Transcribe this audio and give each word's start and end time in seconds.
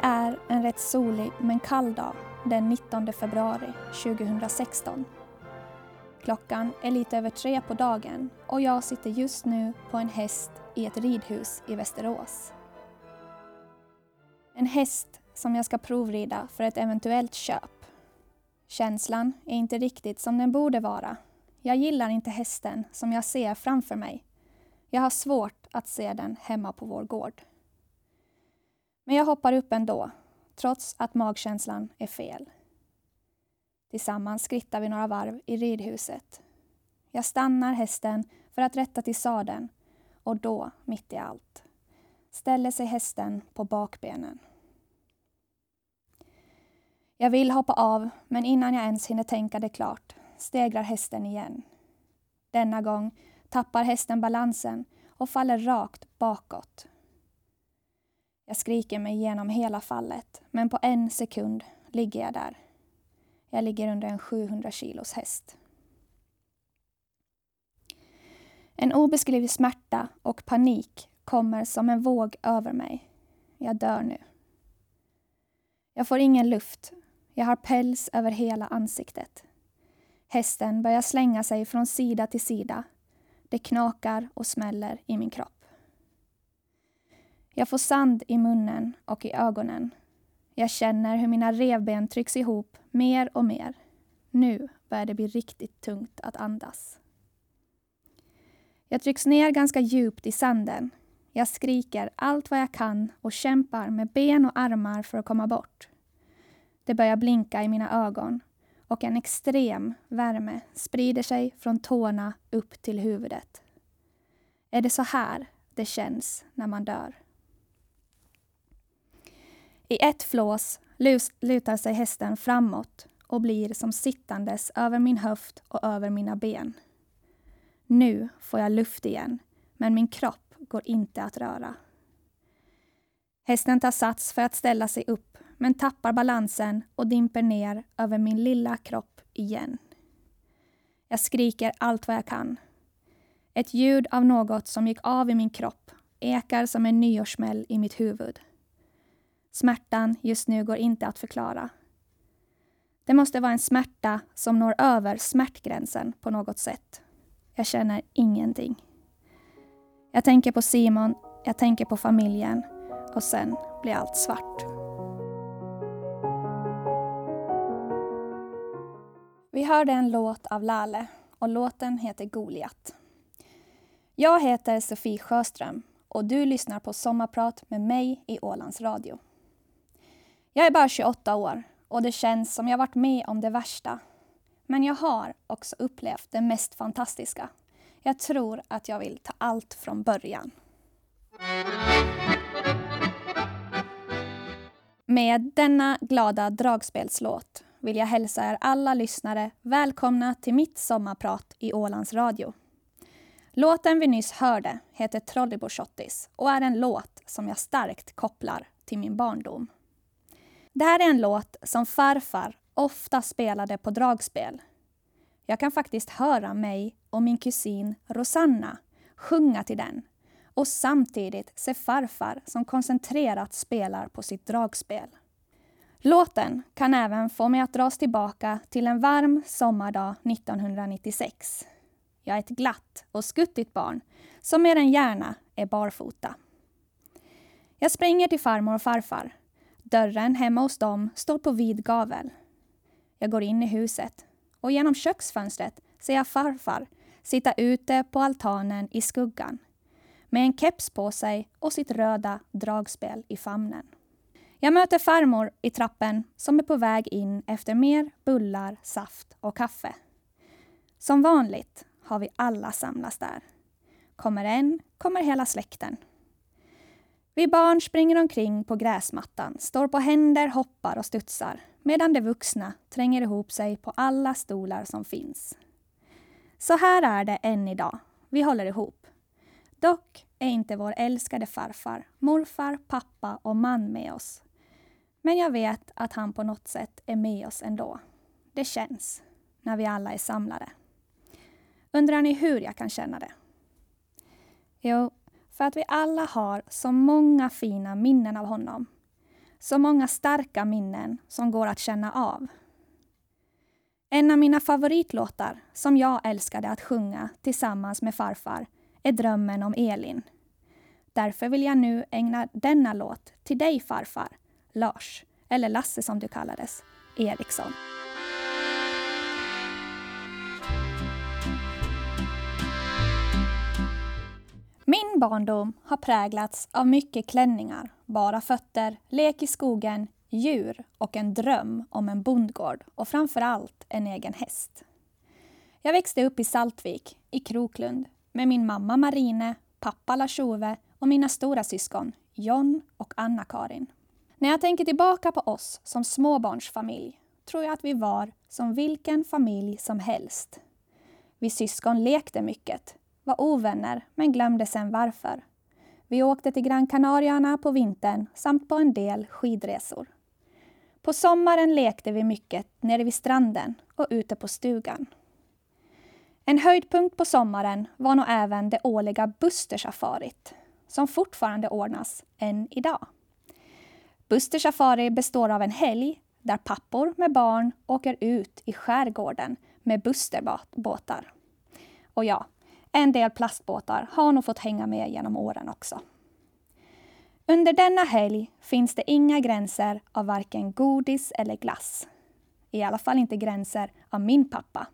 Det 0.00 0.06
är 0.06 0.38
en 0.48 0.62
rätt 0.62 0.78
solig 0.78 1.30
men 1.40 1.60
kall 1.60 1.94
dag 1.94 2.14
den 2.44 2.68
19 2.68 3.12
februari 3.12 3.72
2016. 4.02 5.04
Klockan 6.22 6.72
är 6.82 6.90
lite 6.90 7.18
över 7.18 7.30
tre 7.30 7.60
på 7.60 7.74
dagen 7.74 8.30
och 8.46 8.60
jag 8.60 8.84
sitter 8.84 9.10
just 9.10 9.44
nu 9.44 9.72
på 9.90 9.96
en 9.96 10.08
häst 10.08 10.50
i 10.74 10.86
ett 10.86 10.96
ridhus 10.96 11.62
i 11.66 11.74
Västerås. 11.74 12.52
En 14.54 14.66
häst 14.66 15.20
som 15.34 15.54
jag 15.54 15.64
ska 15.64 15.78
provrida 15.78 16.48
för 16.52 16.64
ett 16.64 16.78
eventuellt 16.78 17.34
köp. 17.34 17.84
Känslan 18.68 19.32
är 19.46 19.56
inte 19.56 19.78
riktigt 19.78 20.20
som 20.20 20.38
den 20.38 20.52
borde 20.52 20.80
vara. 20.80 21.16
Jag 21.62 21.76
gillar 21.76 22.08
inte 22.08 22.30
hästen 22.30 22.84
som 22.92 23.12
jag 23.12 23.24
ser 23.24 23.54
framför 23.54 23.96
mig. 23.96 24.24
Jag 24.90 25.00
har 25.00 25.10
svårt 25.10 25.66
att 25.72 25.88
se 25.88 26.12
den 26.12 26.36
hemma 26.40 26.72
på 26.72 26.86
vår 26.86 27.04
gård. 27.04 27.42
Men 29.10 29.16
jag 29.16 29.24
hoppar 29.24 29.52
upp 29.52 29.72
ändå, 29.72 30.10
trots 30.56 30.94
att 30.98 31.14
magkänslan 31.14 31.88
är 31.98 32.06
fel. 32.06 32.50
Tillsammans 33.90 34.42
skrittar 34.42 34.80
vi 34.80 34.88
några 34.88 35.06
varv 35.06 35.40
i 35.46 35.56
ridhuset. 35.56 36.42
Jag 37.10 37.24
stannar 37.24 37.72
hästen 37.72 38.24
för 38.54 38.62
att 38.62 38.76
rätta 38.76 39.02
till 39.02 39.14
sadeln 39.14 39.68
och 40.22 40.36
då, 40.36 40.70
mitt 40.84 41.12
i 41.12 41.16
allt, 41.16 41.64
ställer 42.30 42.70
sig 42.70 42.86
hästen 42.86 43.42
på 43.54 43.64
bakbenen. 43.64 44.38
Jag 47.16 47.30
vill 47.30 47.50
hoppa 47.50 47.72
av, 47.72 48.08
men 48.28 48.44
innan 48.44 48.74
jag 48.74 48.84
ens 48.84 49.06
hinner 49.06 49.24
tänka 49.24 49.58
det 49.58 49.68
klart 49.68 50.16
stegrar 50.36 50.82
hästen 50.82 51.26
igen. 51.26 51.62
Denna 52.50 52.82
gång 52.82 53.10
tappar 53.48 53.84
hästen 53.84 54.20
balansen 54.20 54.84
och 55.08 55.30
faller 55.30 55.58
rakt 55.58 56.18
bakåt. 56.18 56.86
Jag 58.50 58.56
skriker 58.56 58.98
mig 58.98 59.14
igenom 59.14 59.48
hela 59.48 59.80
fallet, 59.80 60.42
men 60.50 60.68
på 60.68 60.78
en 60.82 61.10
sekund 61.10 61.64
ligger 61.88 62.20
jag 62.20 62.32
där. 62.32 62.58
Jag 63.50 63.64
ligger 63.64 63.92
under 63.92 64.08
en 64.08 64.18
700 64.18 64.70
kilos 64.70 65.12
häst. 65.12 65.56
En 68.76 68.92
obeskrivlig 68.92 69.50
smärta 69.50 70.08
och 70.22 70.44
panik 70.44 71.08
kommer 71.24 71.64
som 71.64 71.88
en 71.88 72.02
våg 72.02 72.36
över 72.42 72.72
mig. 72.72 73.08
Jag 73.58 73.76
dör 73.76 74.02
nu. 74.02 74.18
Jag 75.94 76.08
får 76.08 76.18
ingen 76.18 76.50
luft. 76.50 76.92
Jag 77.34 77.46
har 77.46 77.56
päls 77.56 78.10
över 78.12 78.30
hela 78.30 78.66
ansiktet. 78.66 79.44
Hästen 80.28 80.82
börjar 80.82 81.02
slänga 81.02 81.42
sig 81.42 81.64
från 81.64 81.86
sida 81.86 82.26
till 82.26 82.40
sida. 82.40 82.84
Det 83.48 83.58
knakar 83.58 84.28
och 84.34 84.46
smäller 84.46 85.00
i 85.06 85.18
min 85.18 85.30
kropp. 85.30 85.59
Jag 87.54 87.68
får 87.68 87.78
sand 87.78 88.22
i 88.28 88.38
munnen 88.38 88.92
och 89.04 89.24
i 89.24 89.32
ögonen. 89.32 89.90
Jag 90.54 90.70
känner 90.70 91.16
hur 91.16 91.26
mina 91.26 91.52
revben 91.52 92.08
trycks 92.08 92.36
ihop 92.36 92.76
mer 92.90 93.30
och 93.34 93.44
mer. 93.44 93.74
Nu 94.30 94.68
börjar 94.88 95.06
det 95.06 95.14
bli 95.14 95.26
riktigt 95.26 95.80
tungt 95.80 96.20
att 96.22 96.36
andas. 96.36 96.98
Jag 98.88 99.02
trycks 99.02 99.26
ner 99.26 99.50
ganska 99.50 99.80
djupt 99.80 100.26
i 100.26 100.32
sanden. 100.32 100.90
Jag 101.32 101.48
skriker 101.48 102.10
allt 102.16 102.50
vad 102.50 102.60
jag 102.60 102.72
kan 102.72 103.12
och 103.20 103.32
kämpar 103.32 103.90
med 103.90 104.08
ben 104.08 104.44
och 104.44 104.52
armar 104.54 105.02
för 105.02 105.18
att 105.18 105.24
komma 105.24 105.46
bort. 105.46 105.88
Det 106.84 106.94
börjar 106.94 107.16
blinka 107.16 107.62
i 107.62 107.68
mina 107.68 108.06
ögon 108.06 108.40
och 108.88 109.04
en 109.04 109.16
extrem 109.16 109.94
värme 110.08 110.60
sprider 110.74 111.22
sig 111.22 111.54
från 111.58 111.78
tårna 111.78 112.32
upp 112.50 112.82
till 112.82 112.98
huvudet. 112.98 113.62
Är 114.70 114.82
det 114.82 114.90
så 114.90 115.02
här 115.02 115.46
det 115.74 115.84
känns 115.84 116.44
när 116.54 116.66
man 116.66 116.84
dör? 116.84 117.14
I 119.92 119.98
ett 120.04 120.22
flås 120.22 120.80
lutar 121.40 121.76
sig 121.76 121.92
hästen 121.92 122.36
framåt 122.36 123.06
och 123.26 123.40
blir 123.40 123.74
som 123.74 123.92
sittandes 123.92 124.72
över 124.74 124.98
min 124.98 125.18
höft 125.18 125.62
och 125.68 125.84
över 125.84 126.10
mina 126.10 126.36
ben. 126.36 126.72
Nu 127.86 128.28
får 128.40 128.60
jag 128.60 128.72
luft 128.72 129.06
igen, 129.06 129.38
men 129.76 129.94
min 129.94 130.08
kropp 130.08 130.54
går 130.58 130.82
inte 130.84 131.22
att 131.22 131.36
röra. 131.36 131.74
Hästen 133.44 133.80
tar 133.80 133.90
sats 133.90 134.32
för 134.32 134.42
att 134.42 134.54
ställa 134.54 134.88
sig 134.88 135.04
upp, 135.06 135.38
men 135.56 135.74
tappar 135.74 136.12
balansen 136.12 136.82
och 136.94 137.06
dimper 137.06 137.42
ner 137.42 137.84
över 137.96 138.18
min 138.18 138.44
lilla 138.44 138.76
kropp 138.76 139.20
igen. 139.32 139.78
Jag 141.08 141.20
skriker 141.20 141.72
allt 141.78 142.08
vad 142.08 142.16
jag 142.16 142.26
kan. 142.26 142.56
Ett 143.54 143.74
ljud 143.74 144.06
av 144.10 144.24
något 144.24 144.68
som 144.68 144.86
gick 144.86 144.98
av 145.02 145.30
i 145.30 145.34
min 145.34 145.50
kropp 145.50 145.90
ekar 146.20 146.66
som 146.66 146.86
en 146.86 147.00
nyårssmäll 147.00 147.66
i 147.68 147.78
mitt 147.78 148.00
huvud. 148.00 148.40
Smärtan 149.60 150.16
just 150.20 150.48
nu 150.48 150.64
går 150.64 150.76
inte 150.76 151.06
att 151.06 151.18
förklara. 151.18 151.68
Det 153.04 153.14
måste 153.14 153.40
vara 153.40 153.52
en 153.52 153.58
smärta 153.58 154.20
som 154.34 154.58
når 154.58 154.74
över 154.78 155.16
smärtgränsen 155.16 156.12
på 156.20 156.30
något 156.30 156.58
sätt. 156.58 157.00
Jag 157.54 157.66
känner 157.66 158.02
ingenting. 158.12 158.84
Jag 160.12 160.24
tänker 160.24 160.52
på 160.52 160.62
Simon, 160.62 161.14
jag 161.44 161.58
tänker 161.58 161.84
på 161.84 161.96
familjen 161.96 162.62
och 163.14 163.22
sen 163.22 163.56
blir 163.82 163.94
allt 163.94 164.16
svart. 164.16 164.62
Vi 169.52 169.64
hörde 169.64 169.92
en 169.92 170.10
låt 170.10 170.46
av 170.46 170.62
Lale 170.62 171.06
och 171.38 171.48
låten 171.48 171.98
heter 171.98 172.24
Goliat. 172.24 172.94
Jag 174.14 174.42
heter 174.42 174.80
Sofie 174.80 175.18
Sjöström 175.18 175.82
och 176.08 176.24
du 176.24 176.44
lyssnar 176.44 176.80
på 176.80 176.92
Sommarprat 176.92 177.64
med 177.68 177.80
mig 177.80 178.24
i 178.26 178.38
Ålands 178.42 178.80
Radio. 178.80 179.18
Jag 180.52 180.66
är 180.66 180.70
bara 180.70 180.88
28 180.88 181.34
år 181.34 181.62
och 181.88 182.02
det 182.02 182.12
känns 182.12 182.54
som 182.54 182.68
jag 182.68 182.78
varit 182.78 182.94
med 182.94 183.24
om 183.26 183.40
det 183.40 183.50
värsta. 183.50 183.98
Men 184.66 184.84
jag 184.84 184.94
har 184.94 185.34
också 185.46 185.76
upplevt 185.78 186.30
det 186.30 186.40
mest 186.40 186.74
fantastiska. 186.74 187.48
Jag 188.02 188.18
tror 188.18 188.62
att 188.68 188.88
jag 188.88 188.98
vill 188.98 189.18
ta 189.22 189.32
allt 189.38 189.74
från 189.74 190.02
början. 190.02 190.50
Med 195.06 195.52
denna 195.54 195.98
glada 196.00 196.50
dragspelslåt 196.50 197.64
vill 197.78 197.96
jag 197.96 198.06
hälsa 198.06 198.44
er 198.44 198.58
alla 198.60 198.94
lyssnare 198.94 199.50
välkomna 199.62 200.34
till 200.34 200.54
mitt 200.54 200.78
sommarprat 200.78 201.56
i 201.58 201.72
Ålands 201.72 202.12
Radio. 202.12 202.52
Låten 203.52 204.00
vi 204.00 204.06
nyss 204.06 204.32
hörde 204.32 204.78
heter 204.92 205.20
Trolleybo 205.20 205.68
och 206.36 206.50
är 206.50 206.60
en 206.60 206.80
låt 206.80 207.22
som 207.26 207.48
jag 207.48 207.58
starkt 207.58 208.16
kopplar 208.16 208.68
till 208.84 208.98
min 208.98 209.16
barndom. 209.16 209.66
Det 210.72 210.84
här 210.84 211.00
är 211.00 211.10
en 211.10 211.20
låt 211.20 211.56
som 211.62 211.86
farfar 211.86 212.58
ofta 212.74 213.22
spelade 213.22 213.78
på 213.78 213.90
dragspel. 213.90 214.62
Jag 215.46 215.60
kan 215.60 215.70
faktiskt 215.70 216.10
höra 216.10 216.54
mig 216.54 216.96
och 217.10 217.22
min 217.22 217.38
kusin 217.38 217.94
Rosanna 218.06 218.78
sjunga 219.16 219.64
till 219.64 219.76
den 219.76 220.02
och 220.54 220.68
samtidigt 220.68 221.52
se 221.54 221.74
farfar 221.74 222.40
som 222.46 222.64
koncentrerat 222.64 223.52
spelar 223.52 224.08
på 224.08 224.22
sitt 224.22 224.46
dragspel. 224.46 225.08
Låten 225.98 226.62
kan 226.74 226.94
även 226.94 227.30
få 227.30 227.48
mig 227.48 227.60
att 227.60 227.72
dras 227.72 227.98
tillbaka 227.98 228.58
till 228.68 228.86
en 228.86 229.00
varm 229.00 229.42
sommardag 229.46 230.14
1996. 230.24 231.66
Jag 232.22 232.36
är 232.36 232.40
ett 232.40 232.48
glatt 232.48 233.04
och 233.12 233.24
skuttigt 233.24 233.72
barn 233.72 234.00
som 234.40 234.62
mer 234.62 234.76
än 234.76 234.90
gärna 234.90 235.34
är 235.56 235.66
barfota. 235.66 236.34
Jag 237.78 237.90
springer 237.90 238.28
till 238.28 238.40
farmor 238.40 238.74
och 238.74 238.82
farfar 238.82 239.32
Dörren 239.90 240.34
hemma 240.34 240.60
hos 240.60 240.78
dem 240.78 241.10
står 241.14 241.38
på 241.38 241.52
vid 241.52 241.84
gavel. 241.84 242.30
Jag 243.18 243.30
går 243.30 243.42
in 243.42 243.62
i 243.62 243.66
huset 243.66 244.26
och 244.60 244.72
genom 244.72 244.94
köksfönstret 244.94 245.80
ser 245.98 246.14
jag 246.14 246.26
farfar 246.26 246.86
sitta 247.22 247.52
ute 247.52 248.04
på 248.10 248.20
altanen 248.20 248.88
i 248.90 249.00
skuggan 249.00 249.58
med 250.28 250.42
en 250.42 250.56
keps 250.56 250.90
på 250.90 251.10
sig 251.10 251.48
och 251.58 251.72
sitt 251.72 251.90
röda 251.90 252.40
dragspel 252.52 253.24
i 253.28 253.36
famnen. 253.36 253.86
Jag 254.58 254.72
möter 254.72 254.98
farmor 254.98 255.50
i 255.62 255.70
trappen 255.70 256.24
som 256.36 256.58
är 256.58 256.62
på 256.62 256.76
väg 256.76 257.08
in 257.08 257.42
efter 257.46 257.74
mer 257.74 258.10
bullar, 258.24 258.76
saft 258.82 259.36
och 259.40 259.56
kaffe. 259.56 259.94
Som 260.98 261.22
vanligt 261.22 261.86
har 262.04 262.18
vi 262.18 262.28
alla 262.36 262.72
samlats 262.72 263.18
där. 263.18 263.40
Kommer 264.16 264.44
en, 264.44 264.80
kommer 264.98 265.22
hela 265.22 265.46
släkten. 265.46 265.96
Vi 267.34 267.48
barn 267.48 267.80
springer 267.80 268.20
omkring 268.20 268.64
på 268.64 268.76
gräsmattan, 268.76 269.56
står 269.58 269.88
på 269.88 269.98
händer, 269.98 270.48
hoppar 270.48 270.98
och 270.98 271.06
studsar 271.06 271.60
medan 271.82 272.12
de 272.12 272.20
vuxna 272.20 272.72
tränger 272.88 273.22
ihop 273.22 273.52
sig 273.52 273.76
på 273.76 273.92
alla 273.96 274.34
stolar 274.34 274.84
som 274.84 275.04
finns. 275.04 275.58
Så 276.58 276.76
här 276.76 277.02
är 277.02 277.24
det 277.24 277.38
än 277.42 277.68
idag. 277.68 277.98
Vi 278.28 278.42
håller 278.42 278.66
ihop. 278.66 279.06
Dock 279.78 280.26
är 280.38 280.48
inte 280.48 280.76
vår 280.76 280.94
älskade 280.96 281.46
farfar, 281.46 282.08
morfar, 282.18 282.76
pappa 282.76 283.38
och 283.42 283.56
man 283.56 283.92
med 283.92 284.12
oss. 284.12 284.42
Men 285.22 285.36
jag 285.36 285.50
vet 285.50 285.90
att 285.94 286.12
han 286.12 286.32
på 286.32 286.42
något 286.42 286.68
sätt 286.68 287.02
är 287.06 287.16
med 287.16 287.46
oss 287.46 287.62
ändå. 287.62 287.98
Det 288.52 288.64
känns 288.64 289.22
när 289.62 289.76
vi 289.76 289.86
alla 289.86 290.12
är 290.12 290.18
samlade. 290.18 290.68
Undrar 291.92 292.22
ni 292.22 292.32
hur 292.32 292.60
jag 292.60 292.76
kan 292.76 292.90
känna 292.90 293.18
det? 293.18 293.32
Jo, 294.80 295.10
för 295.60 295.64
att 295.64 295.76
vi 295.76 295.84
alla 295.88 296.24
har 296.24 296.62
så 296.68 296.92
många 296.92 297.50
fina 297.50 297.94
minnen 297.94 298.36
av 298.36 298.46
honom. 298.46 298.86
Så 299.58 299.78
många 299.78 300.08
starka 300.08 300.64
minnen 300.64 301.18
som 301.28 301.50
går 301.50 301.66
att 301.66 301.78
känna 301.78 302.12
av. 302.12 302.46
En 304.10 304.30
av 304.30 304.38
mina 304.38 304.60
favoritlåtar 304.60 305.60
som 305.72 305.96
jag 305.96 306.20
älskade 306.24 306.68
att 306.68 306.80
sjunga 306.80 307.28
tillsammans 307.42 308.02
med 308.02 308.14
farfar 308.14 308.66
är 309.02 309.12
Drömmen 309.12 309.62
om 309.62 309.74
Elin. 309.76 310.22
Därför 311.12 311.48
vill 311.48 311.62
jag 311.62 311.78
nu 311.78 312.04
ägna 312.10 312.48
denna 312.52 312.92
låt 312.92 313.32
till 313.44 313.58
dig 313.58 313.80
farfar, 313.80 314.28
Lars, 314.72 315.24
eller 315.48 315.68
Lasse 315.68 316.02
som 316.02 316.18
du 316.18 316.28
kallades, 316.28 316.82
Eriksson. 317.16 317.72
Min 324.90 325.20
barndom 325.20 325.72
har 325.82 325.96
präglats 325.96 326.68
av 326.72 326.86
mycket 326.86 327.26
klänningar, 327.26 327.92
bara 328.06 328.40
fötter, 328.40 328.96
lek 329.08 329.42
i 329.42 329.46
skogen, 329.46 330.06
djur 330.30 330.84
och 330.98 331.16
en 331.16 331.34
dröm 331.34 331.84
om 331.90 332.08
en 332.08 332.22
bondgård 332.22 332.84
och 332.94 333.08
framför 333.08 333.40
allt 333.40 333.84
en 333.88 334.06
egen 334.06 334.34
häst. 334.34 334.84
Jag 335.82 335.92
växte 335.92 336.24
upp 336.24 336.40
i 336.40 336.44
Saltvik, 336.44 337.18
i 337.30 337.40
Kroklund, 337.40 338.06
med 338.32 338.48
min 338.48 338.66
mamma 338.66 338.96
Marine, 338.96 339.54
pappa 339.80 340.16
Lars-Ove 340.16 340.76
och 340.98 341.08
mina 341.08 341.28
stora 341.28 341.64
syskon 341.64 342.12
John 342.34 342.80
och 342.96 343.14
Anna-Karin. 343.16 343.86
När 344.38 344.48
jag 344.48 344.60
tänker 344.60 344.84
tillbaka 344.84 345.32
på 345.32 345.40
oss 345.40 345.80
som 345.84 346.04
småbarnsfamilj 346.04 347.20
tror 347.50 347.64
jag 347.64 347.72
att 347.72 347.84
vi 347.84 347.94
var 347.94 348.32
som 348.48 348.74
vilken 348.74 349.24
familj 349.24 349.78
som 349.78 349.98
helst. 349.98 350.60
Vi 351.38 351.50
syskon 351.50 352.04
lekte 352.04 352.42
mycket, 352.42 352.94
var 353.30 353.40
ovänner 353.40 354.06
men 354.14 354.32
glömde 354.32 354.66
sen 354.66 354.90
varför. 354.90 355.44
Vi 356.08 356.22
åkte 356.22 356.52
till 356.52 356.62
Gran 356.62 356.86
Canaria 356.86 357.58
på 357.62 357.70
vintern 357.70 358.26
samt 358.34 358.68
på 358.68 358.74
en 358.74 358.92
del 358.92 359.26
skidresor. 359.26 360.06
På 361.02 361.12
sommaren 361.12 361.74
lekte 361.74 362.12
vi 362.12 362.24
mycket 362.24 362.66
nere 362.80 363.04
vid 363.04 363.14
stranden 363.14 363.74
och 363.96 364.06
ute 364.10 364.36
på 364.36 364.48
stugan. 364.48 365.06
En 366.44 366.58
höjdpunkt 366.58 367.16
på 367.16 367.24
sommaren 367.24 367.88
var 367.96 368.14
nog 368.14 368.26
även 368.28 368.70
det 368.70 368.80
årliga 368.84 369.26
Bustersafarit 369.26 370.54
som 370.88 371.08
fortfarande 371.08 371.68
ordnas 371.68 372.24
än 372.38 372.68
idag. 372.70 373.06
Buster 374.28 374.58
Safari 374.58 375.10
består 375.10 375.48
av 375.48 375.62
en 375.62 375.70
helg 375.70 376.20
där 376.42 376.56
pappor 376.56 377.14
med 377.16 377.32
barn 377.32 377.72
åker 377.86 378.16
ut 378.20 378.62
i 378.64 378.72
skärgården 378.72 379.56
med 379.82 380.00
Busterbåtar. 380.00 381.32
Och 382.14 382.24
ja, 382.24 382.46
en 382.92 383.12
del 383.12 383.30
plastbåtar 383.30 384.08
har 384.12 384.32
nog 384.32 384.44
fått 384.44 384.58
hänga 384.58 384.86
med 384.86 385.10
genom 385.10 385.36
åren 385.36 385.68
också. 385.68 386.00
Under 387.46 387.72
denna 387.72 388.04
helg 388.04 388.50
finns 388.60 388.94
det 388.94 389.10
inga 389.10 389.40
gränser 389.40 390.00
av 390.12 390.26
varken 390.26 390.72
godis 390.72 391.32
eller 391.38 391.56
glass. 391.56 392.08
I 392.70 392.82
alla 392.82 392.98
fall 392.98 393.18
inte 393.18 393.36
gränser 393.36 393.92
av 394.10 394.20
min 394.20 394.50
pappa. 394.50 394.86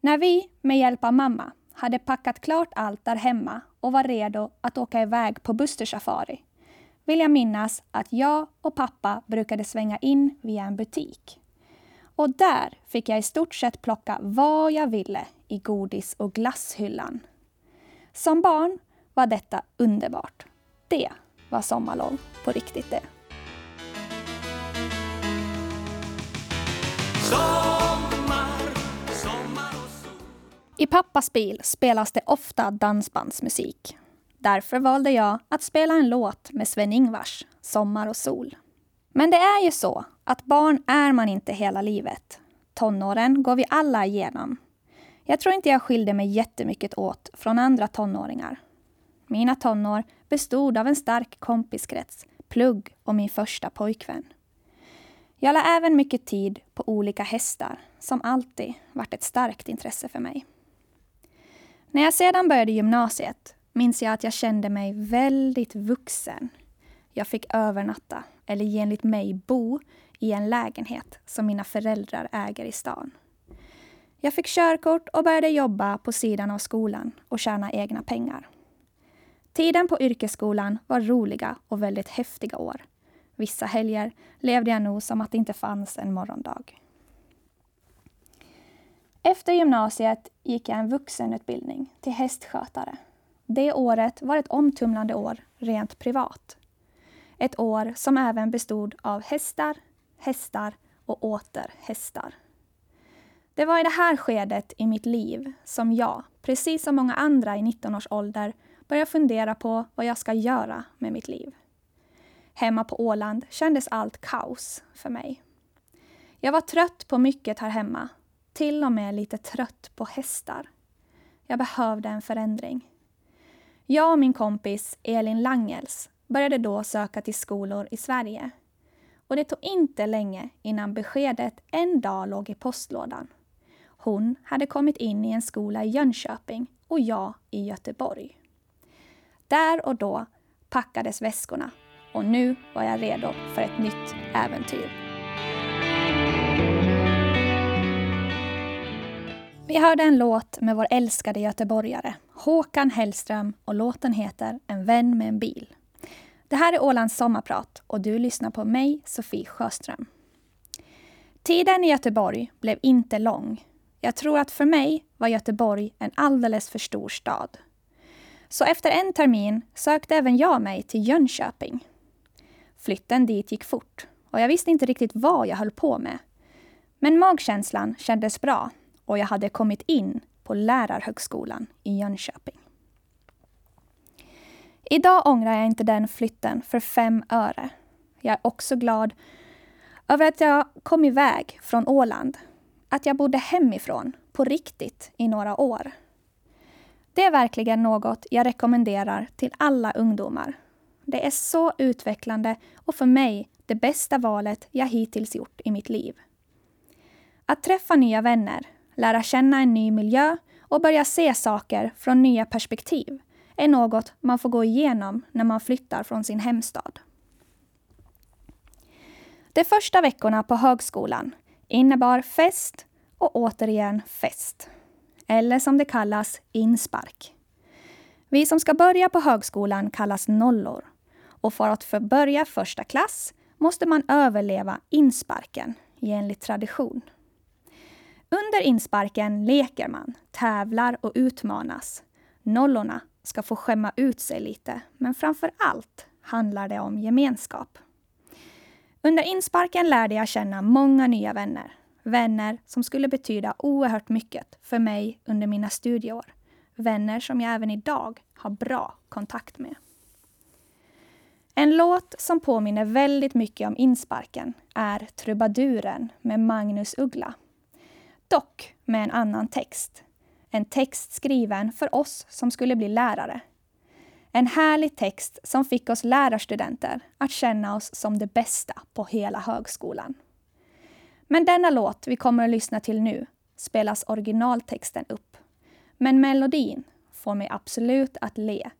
När 0.00 0.18
vi, 0.18 0.50
med 0.60 0.78
hjälp 0.78 1.04
av 1.04 1.12
mamma, 1.12 1.52
hade 1.72 1.98
packat 1.98 2.40
klart 2.40 2.68
allt 2.74 3.04
där 3.04 3.16
hemma 3.16 3.60
och 3.80 3.92
var 3.92 4.02
redo 4.02 4.50
att 4.60 4.78
åka 4.78 5.02
iväg 5.02 5.42
på 5.42 5.52
Buster 5.52 5.84
Safari 5.84 6.44
vill 7.04 7.18
jag 7.20 7.30
minnas 7.30 7.82
att 7.90 8.12
jag 8.12 8.46
och 8.60 8.74
pappa 8.74 9.22
brukade 9.26 9.64
svänga 9.64 9.96
in 9.96 10.38
via 10.42 10.64
en 10.64 10.76
butik. 10.76 11.40
Och 12.16 12.30
där 12.30 12.78
fick 12.86 13.08
jag 13.08 13.18
i 13.18 13.22
stort 13.22 13.54
sett 13.54 13.82
plocka 13.82 14.18
vad 14.22 14.72
jag 14.72 14.90
ville 14.90 15.26
i 15.48 15.58
godis 15.58 16.14
och 16.18 16.32
glasshyllan. 16.32 17.20
Som 18.12 18.40
barn 18.40 18.78
var 19.14 19.26
detta 19.26 19.62
underbart. 19.76 20.46
Det 20.88 21.10
var 21.48 21.60
sommarlov 21.60 22.20
på 22.44 22.52
riktigt 22.52 22.90
det. 22.90 23.00
I 30.76 30.86
pappas 30.86 31.32
bil 31.32 31.60
spelas 31.64 32.12
det 32.12 32.20
ofta 32.26 32.70
dansbandsmusik. 32.70 33.96
Därför 34.38 34.80
valde 34.80 35.10
jag 35.10 35.38
att 35.48 35.62
spela 35.62 35.94
en 35.94 36.08
låt 36.08 36.52
med 36.52 36.68
Sven-Ingvars, 36.68 37.46
Sommar 37.60 38.06
och 38.06 38.16
sol. 38.16 38.56
Men 39.16 39.30
det 39.30 39.36
är 39.36 39.64
ju 39.64 39.70
så 39.70 40.04
att 40.24 40.44
barn 40.44 40.82
är 40.86 41.12
man 41.12 41.28
inte 41.28 41.52
hela 41.52 41.82
livet. 41.82 42.40
Tonåren 42.74 43.42
går 43.42 43.56
vi 43.56 43.64
alla 43.70 44.06
igenom. 44.06 44.56
Jag 45.24 45.40
tror 45.40 45.54
inte 45.54 45.68
jag 45.68 45.82
skilde 45.82 46.12
mig 46.12 46.28
jättemycket 46.28 46.98
åt 46.98 47.30
från 47.34 47.58
andra 47.58 47.88
tonåringar. 47.88 48.60
Mina 49.26 49.54
tonår 49.54 50.02
bestod 50.28 50.78
av 50.78 50.86
en 50.86 50.96
stark 50.96 51.36
kompiskrets, 51.40 52.26
plugg 52.48 52.94
och 53.04 53.14
min 53.14 53.28
första 53.28 53.70
pojkvän. 53.70 54.24
Jag 55.36 55.52
la 55.52 55.76
även 55.76 55.96
mycket 55.96 56.26
tid 56.26 56.60
på 56.74 56.84
olika 56.86 57.22
hästar, 57.22 57.78
som 57.98 58.20
alltid 58.24 58.74
varit 58.92 59.14
ett 59.14 59.22
starkt 59.22 59.68
intresse 59.68 60.08
för 60.08 60.20
mig. 60.20 60.46
När 61.90 62.02
jag 62.02 62.14
sedan 62.14 62.48
började 62.48 62.72
gymnasiet 62.72 63.54
minns 63.72 64.02
jag 64.02 64.12
att 64.12 64.24
jag 64.24 64.32
kände 64.32 64.68
mig 64.68 64.92
väldigt 64.92 65.74
vuxen. 65.74 66.48
Jag 67.12 67.26
fick 67.26 67.54
övernatta, 67.54 68.24
eller 68.46 68.78
enligt 68.78 69.02
mig 69.02 69.34
bo, 69.34 69.80
i 70.18 70.32
en 70.32 70.50
lägenhet 70.50 71.18
som 71.26 71.46
mina 71.46 71.64
föräldrar 71.64 72.28
äger 72.32 72.64
i 72.64 72.72
stan. 72.72 73.10
Jag 74.20 74.34
fick 74.34 74.46
körkort 74.46 75.08
och 75.08 75.24
började 75.24 75.48
jobba 75.48 75.98
på 75.98 76.12
sidan 76.12 76.50
av 76.50 76.58
skolan 76.58 77.12
och 77.28 77.38
tjäna 77.38 77.72
egna 77.72 78.02
pengar. 78.02 78.48
Tiden 79.52 79.88
på 79.88 80.00
yrkesskolan 80.00 80.78
var 80.86 81.00
roliga 81.00 81.56
och 81.68 81.82
väldigt 81.82 82.08
häftiga 82.08 82.58
år. 82.58 82.84
Vissa 83.36 83.66
helger 83.66 84.12
levde 84.40 84.70
jag 84.70 84.82
nog 84.82 85.02
som 85.02 85.20
att 85.20 85.30
det 85.30 85.38
inte 85.38 85.52
fanns 85.52 85.98
en 85.98 86.12
morgondag. 86.12 86.62
Efter 89.22 89.52
gymnasiet 89.52 90.28
gick 90.42 90.68
jag 90.68 90.78
en 90.78 90.88
vuxenutbildning 90.88 91.94
till 92.00 92.12
hästskötare. 92.12 92.96
Det 93.46 93.72
året 93.72 94.22
var 94.22 94.36
ett 94.36 94.48
omtumlande 94.48 95.14
år 95.14 95.36
rent 95.56 95.98
privat. 95.98 96.56
Ett 97.38 97.58
år 97.58 97.92
som 97.96 98.16
även 98.18 98.50
bestod 98.50 98.94
av 99.02 99.22
hästar, 99.22 99.76
hästar 100.18 100.74
och 101.06 101.24
åter 101.24 101.70
hästar. 101.78 102.34
Det 103.54 103.64
var 103.64 103.80
i 103.80 103.82
det 103.82 103.88
här 103.88 104.16
skedet 104.16 104.72
i 104.78 104.86
mitt 104.86 105.06
liv 105.06 105.52
som 105.64 105.92
jag, 105.92 106.24
precis 106.42 106.82
som 106.82 106.96
många 106.96 107.14
andra 107.14 107.56
i 107.56 107.62
19 107.62 107.94
års 107.94 108.06
ålder, 108.10 108.52
började 108.88 109.10
fundera 109.10 109.54
på 109.54 109.84
vad 109.94 110.06
jag 110.06 110.18
ska 110.18 110.32
göra 110.32 110.84
med 110.98 111.12
mitt 111.12 111.28
liv. 111.28 111.54
Hemma 112.54 112.84
på 112.84 113.00
Åland 113.00 113.46
kändes 113.50 113.88
allt 113.90 114.20
kaos 114.20 114.82
för 114.94 115.10
mig. 115.10 115.42
Jag 116.40 116.52
var 116.52 116.60
trött 116.60 117.08
på 117.08 117.18
mycket 117.18 117.58
här 117.58 117.68
hemma, 117.68 118.08
till 118.52 118.84
och 118.84 118.92
med 118.92 119.14
lite 119.14 119.38
trött 119.38 119.90
på 119.94 120.04
hästar. 120.04 120.68
Jag 121.46 121.58
behövde 121.58 122.08
en 122.08 122.22
förändring. 122.22 122.90
Jag 123.86 124.12
och 124.12 124.18
min 124.18 124.32
kompis 124.32 124.98
Elin 125.02 125.42
Langels 125.42 126.10
började 126.26 126.58
då 126.58 126.84
söka 126.84 127.20
till 127.20 127.34
skolor 127.34 127.88
i 127.90 127.96
Sverige. 127.96 128.50
Och 129.28 129.36
det 129.36 129.44
tog 129.44 129.58
inte 129.62 130.06
länge 130.06 130.48
innan 130.62 130.94
beskedet 130.94 131.60
en 131.72 132.00
dag 132.00 132.28
låg 132.28 132.50
i 132.50 132.54
postlådan. 132.54 133.26
Hon 133.86 134.36
hade 134.42 134.66
kommit 134.66 134.96
in 134.96 135.24
i 135.24 135.32
en 135.32 135.42
skola 135.42 135.84
i 135.84 135.88
Jönköping 135.88 136.66
och 136.88 137.00
jag 137.00 137.34
i 137.50 137.64
Göteborg. 137.64 138.38
Där 139.48 139.86
och 139.86 139.96
då 139.96 140.26
packades 140.68 141.22
väskorna 141.22 141.70
och 142.12 142.24
nu 142.24 142.56
var 142.74 142.82
jag 142.82 143.02
redo 143.02 143.28
för 143.54 143.62
ett 143.62 143.78
nytt 143.78 144.14
äventyr. 144.34 144.90
Vi 149.66 149.78
hörde 149.78 150.02
en 150.02 150.18
låt 150.18 150.60
med 150.60 150.76
vår 150.76 150.86
älskade 150.90 151.40
göteborgare 151.40 152.14
Håkan 152.32 152.90
Hellström 152.90 153.52
och 153.64 153.74
låten 153.74 154.12
heter 154.12 154.60
En 154.66 154.84
vän 154.84 155.18
med 155.18 155.28
en 155.28 155.38
bil. 155.38 155.74
Det 156.54 156.58
här 156.58 156.72
är 156.72 156.82
Ålands 156.82 157.16
sommarprat 157.16 157.82
och 157.86 158.00
du 158.00 158.18
lyssnar 158.18 158.50
på 158.50 158.64
mig, 158.64 159.00
Sofie 159.04 159.46
Sjöström. 159.46 160.06
Tiden 161.42 161.84
i 161.84 161.90
Göteborg 161.90 162.52
blev 162.60 162.78
inte 162.82 163.18
lång. 163.18 163.64
Jag 164.00 164.16
tror 164.16 164.38
att 164.38 164.50
för 164.50 164.64
mig 164.64 165.04
var 165.16 165.28
Göteborg 165.28 165.94
en 165.98 166.10
alldeles 166.14 166.70
för 166.70 166.78
stor 166.78 167.08
stad. 167.08 167.58
Så 168.48 168.64
efter 168.64 168.90
en 168.90 169.12
termin 169.12 169.62
sökte 169.74 170.16
även 170.16 170.36
jag 170.36 170.62
mig 170.62 170.82
till 170.82 171.08
Jönköping. 171.08 171.84
Flytten 172.78 173.26
dit 173.26 173.52
gick 173.52 173.64
fort 173.64 174.06
och 174.30 174.40
jag 174.40 174.48
visste 174.48 174.70
inte 174.70 174.86
riktigt 174.86 175.12
vad 175.14 175.46
jag 175.46 175.56
höll 175.56 175.70
på 175.70 175.98
med. 175.98 176.18
Men 176.98 177.18
magkänslan 177.18 177.94
kändes 177.98 178.40
bra 178.40 178.70
och 179.04 179.18
jag 179.18 179.26
hade 179.26 179.48
kommit 179.48 179.82
in 179.86 180.20
på 180.44 180.54
Lärarhögskolan 180.54 181.66
i 181.82 181.98
Jönköping. 181.98 182.58
Idag 184.90 185.26
ångrar 185.26 185.56
jag 185.56 185.66
inte 185.66 185.84
den 185.84 186.08
flytten 186.08 186.62
för 186.62 186.80
fem 186.80 187.24
öre. 187.28 187.70
Jag 188.20 188.32
är 188.32 188.40
också 188.42 188.76
glad 188.76 189.14
över 190.08 190.28
att 190.28 190.40
jag 190.40 190.64
kom 190.82 191.04
iväg 191.04 191.58
från 191.62 191.88
Åland. 191.88 192.38
Att 192.88 193.06
jag 193.06 193.16
bodde 193.16 193.38
hemifrån, 193.38 194.12
på 194.32 194.44
riktigt, 194.44 195.12
i 195.16 195.28
några 195.28 195.60
år. 195.60 195.90
Det 197.12 197.24
är 197.24 197.30
verkligen 197.30 197.82
något 197.82 198.26
jag 198.30 198.46
rekommenderar 198.46 199.28
till 199.36 199.52
alla 199.58 199.92
ungdomar. 199.92 200.58
Det 201.04 201.26
är 201.26 201.30
så 201.30 201.72
utvecklande 201.78 202.56
och 202.76 202.94
för 202.94 203.06
mig 203.06 203.48
det 203.66 203.74
bästa 203.74 204.18
valet 204.18 204.68
jag 204.70 204.86
hittills 204.86 205.34
gjort 205.34 205.60
i 205.64 205.70
mitt 205.70 205.88
liv. 205.88 206.14
Att 207.46 207.62
träffa 207.62 207.94
nya 207.96 208.22
vänner, 208.22 208.66
lära 208.94 209.22
känna 209.22 209.60
en 209.60 209.74
ny 209.74 209.90
miljö 209.90 210.36
och 210.60 210.80
börja 210.80 211.04
se 211.04 211.34
saker 211.34 211.92
från 211.96 212.22
nya 212.22 212.46
perspektiv 212.46 213.20
är 213.56 213.68
något 213.68 214.12
man 214.20 214.38
får 214.38 214.48
gå 214.48 214.64
igenom 214.64 215.22
när 215.32 215.44
man 215.44 215.60
flyttar 215.60 216.02
från 216.02 216.24
sin 216.24 216.40
hemstad. 216.40 217.00
De 219.52 219.64
första 219.64 220.00
veckorna 220.00 220.42
på 220.42 220.54
högskolan 220.54 221.34
innebar 221.68 222.22
fest 222.22 222.86
och 223.18 223.36
återigen 223.36 224.02
fest. 224.06 224.70
Eller 225.26 225.58
som 225.58 225.78
det 225.78 225.84
kallas, 225.84 226.40
inspark. 226.52 227.34
Vi 228.28 228.46
som 228.46 228.60
ska 228.60 228.74
börja 228.74 229.08
på 229.08 229.20
högskolan 229.20 229.90
kallas 229.90 230.28
nollor. 230.28 230.84
Och 231.26 231.54
för 231.54 231.68
att 231.68 231.84
få 231.84 232.00
börja 232.00 232.44
första 232.44 232.84
klass 232.84 233.34
måste 233.58 233.86
man 233.86 234.02
överleva 234.08 234.80
insparken 234.90 235.74
enligt 236.00 236.40
tradition. 236.40 237.00
Under 238.28 238.62
insparken 238.62 239.46
leker 239.46 239.88
man, 239.88 240.14
tävlar 240.30 240.96
och 241.00 241.12
utmanas. 241.14 242.02
Nollorna 242.42 243.00
ska 243.24 243.42
få 243.42 243.56
skämma 243.56 243.92
ut 243.96 244.20
sig 244.20 244.40
lite, 244.40 244.80
men 244.96 245.14
framför 245.14 245.50
allt 245.58 246.06
handlar 246.20 246.68
det 246.68 246.80
om 246.80 246.98
gemenskap. 246.98 247.78
Under 249.02 249.22
insparken 249.22 249.88
lärde 249.88 250.14
jag 250.14 250.28
känna 250.28 250.62
många 250.62 251.06
nya 251.06 251.32
vänner. 251.32 251.72
Vänner 252.02 252.58
som 252.66 252.84
skulle 252.84 253.08
betyda 253.08 253.54
oerhört 253.58 254.08
mycket 254.08 254.58
för 254.62 254.78
mig 254.78 255.20
under 255.24 255.46
mina 255.46 255.70
studieår. 255.70 256.34
Vänner 256.74 257.20
som 257.20 257.40
jag 257.40 257.54
även 257.54 257.70
idag 257.70 258.22
har 258.34 258.50
bra 258.50 258.94
kontakt 259.08 259.58
med. 259.58 259.74
En 261.54 261.76
låt 261.76 262.14
som 262.18 262.40
påminner 262.40 262.84
väldigt 262.84 263.34
mycket 263.34 263.68
om 263.68 263.76
insparken 263.76 264.52
är 264.74 264.98
Trubaduren 264.98 266.08
med 266.20 266.40
Magnus 266.40 266.94
Uggla. 266.98 267.34
Dock 268.28 268.74
med 268.84 269.04
en 269.04 269.10
annan 269.10 269.48
text. 269.48 270.04
En 270.54 270.64
text 270.64 271.12
skriven 271.12 271.72
för 271.72 271.94
oss 271.94 272.26
som 272.28 272.50
skulle 272.50 272.76
bli 272.76 272.88
lärare. 272.88 273.40
En 274.32 274.46
härlig 274.46 274.96
text 274.96 275.38
som 275.42 275.64
fick 275.64 275.90
oss 275.90 276.04
lärarstudenter 276.04 277.00
att 277.18 277.30
känna 277.30 277.76
oss 277.76 277.94
som 277.94 278.18
det 278.18 278.34
bästa 278.34 278.82
på 278.92 279.04
hela 279.04 279.38
högskolan. 279.38 280.14
Men 281.26 281.44
denna 281.44 281.70
låt 281.70 282.08
vi 282.08 282.16
kommer 282.16 282.44
att 282.44 282.50
lyssna 282.50 282.80
till 282.80 283.00
nu 283.00 283.26
spelas 283.56 284.04
originaltexten 284.06 285.04
upp. 285.08 285.36
Men 285.98 286.20
melodin 286.20 286.84
får 287.12 287.34
mig 287.34 287.48
absolut 287.50 288.16
att 288.20 288.38
le 288.38 288.70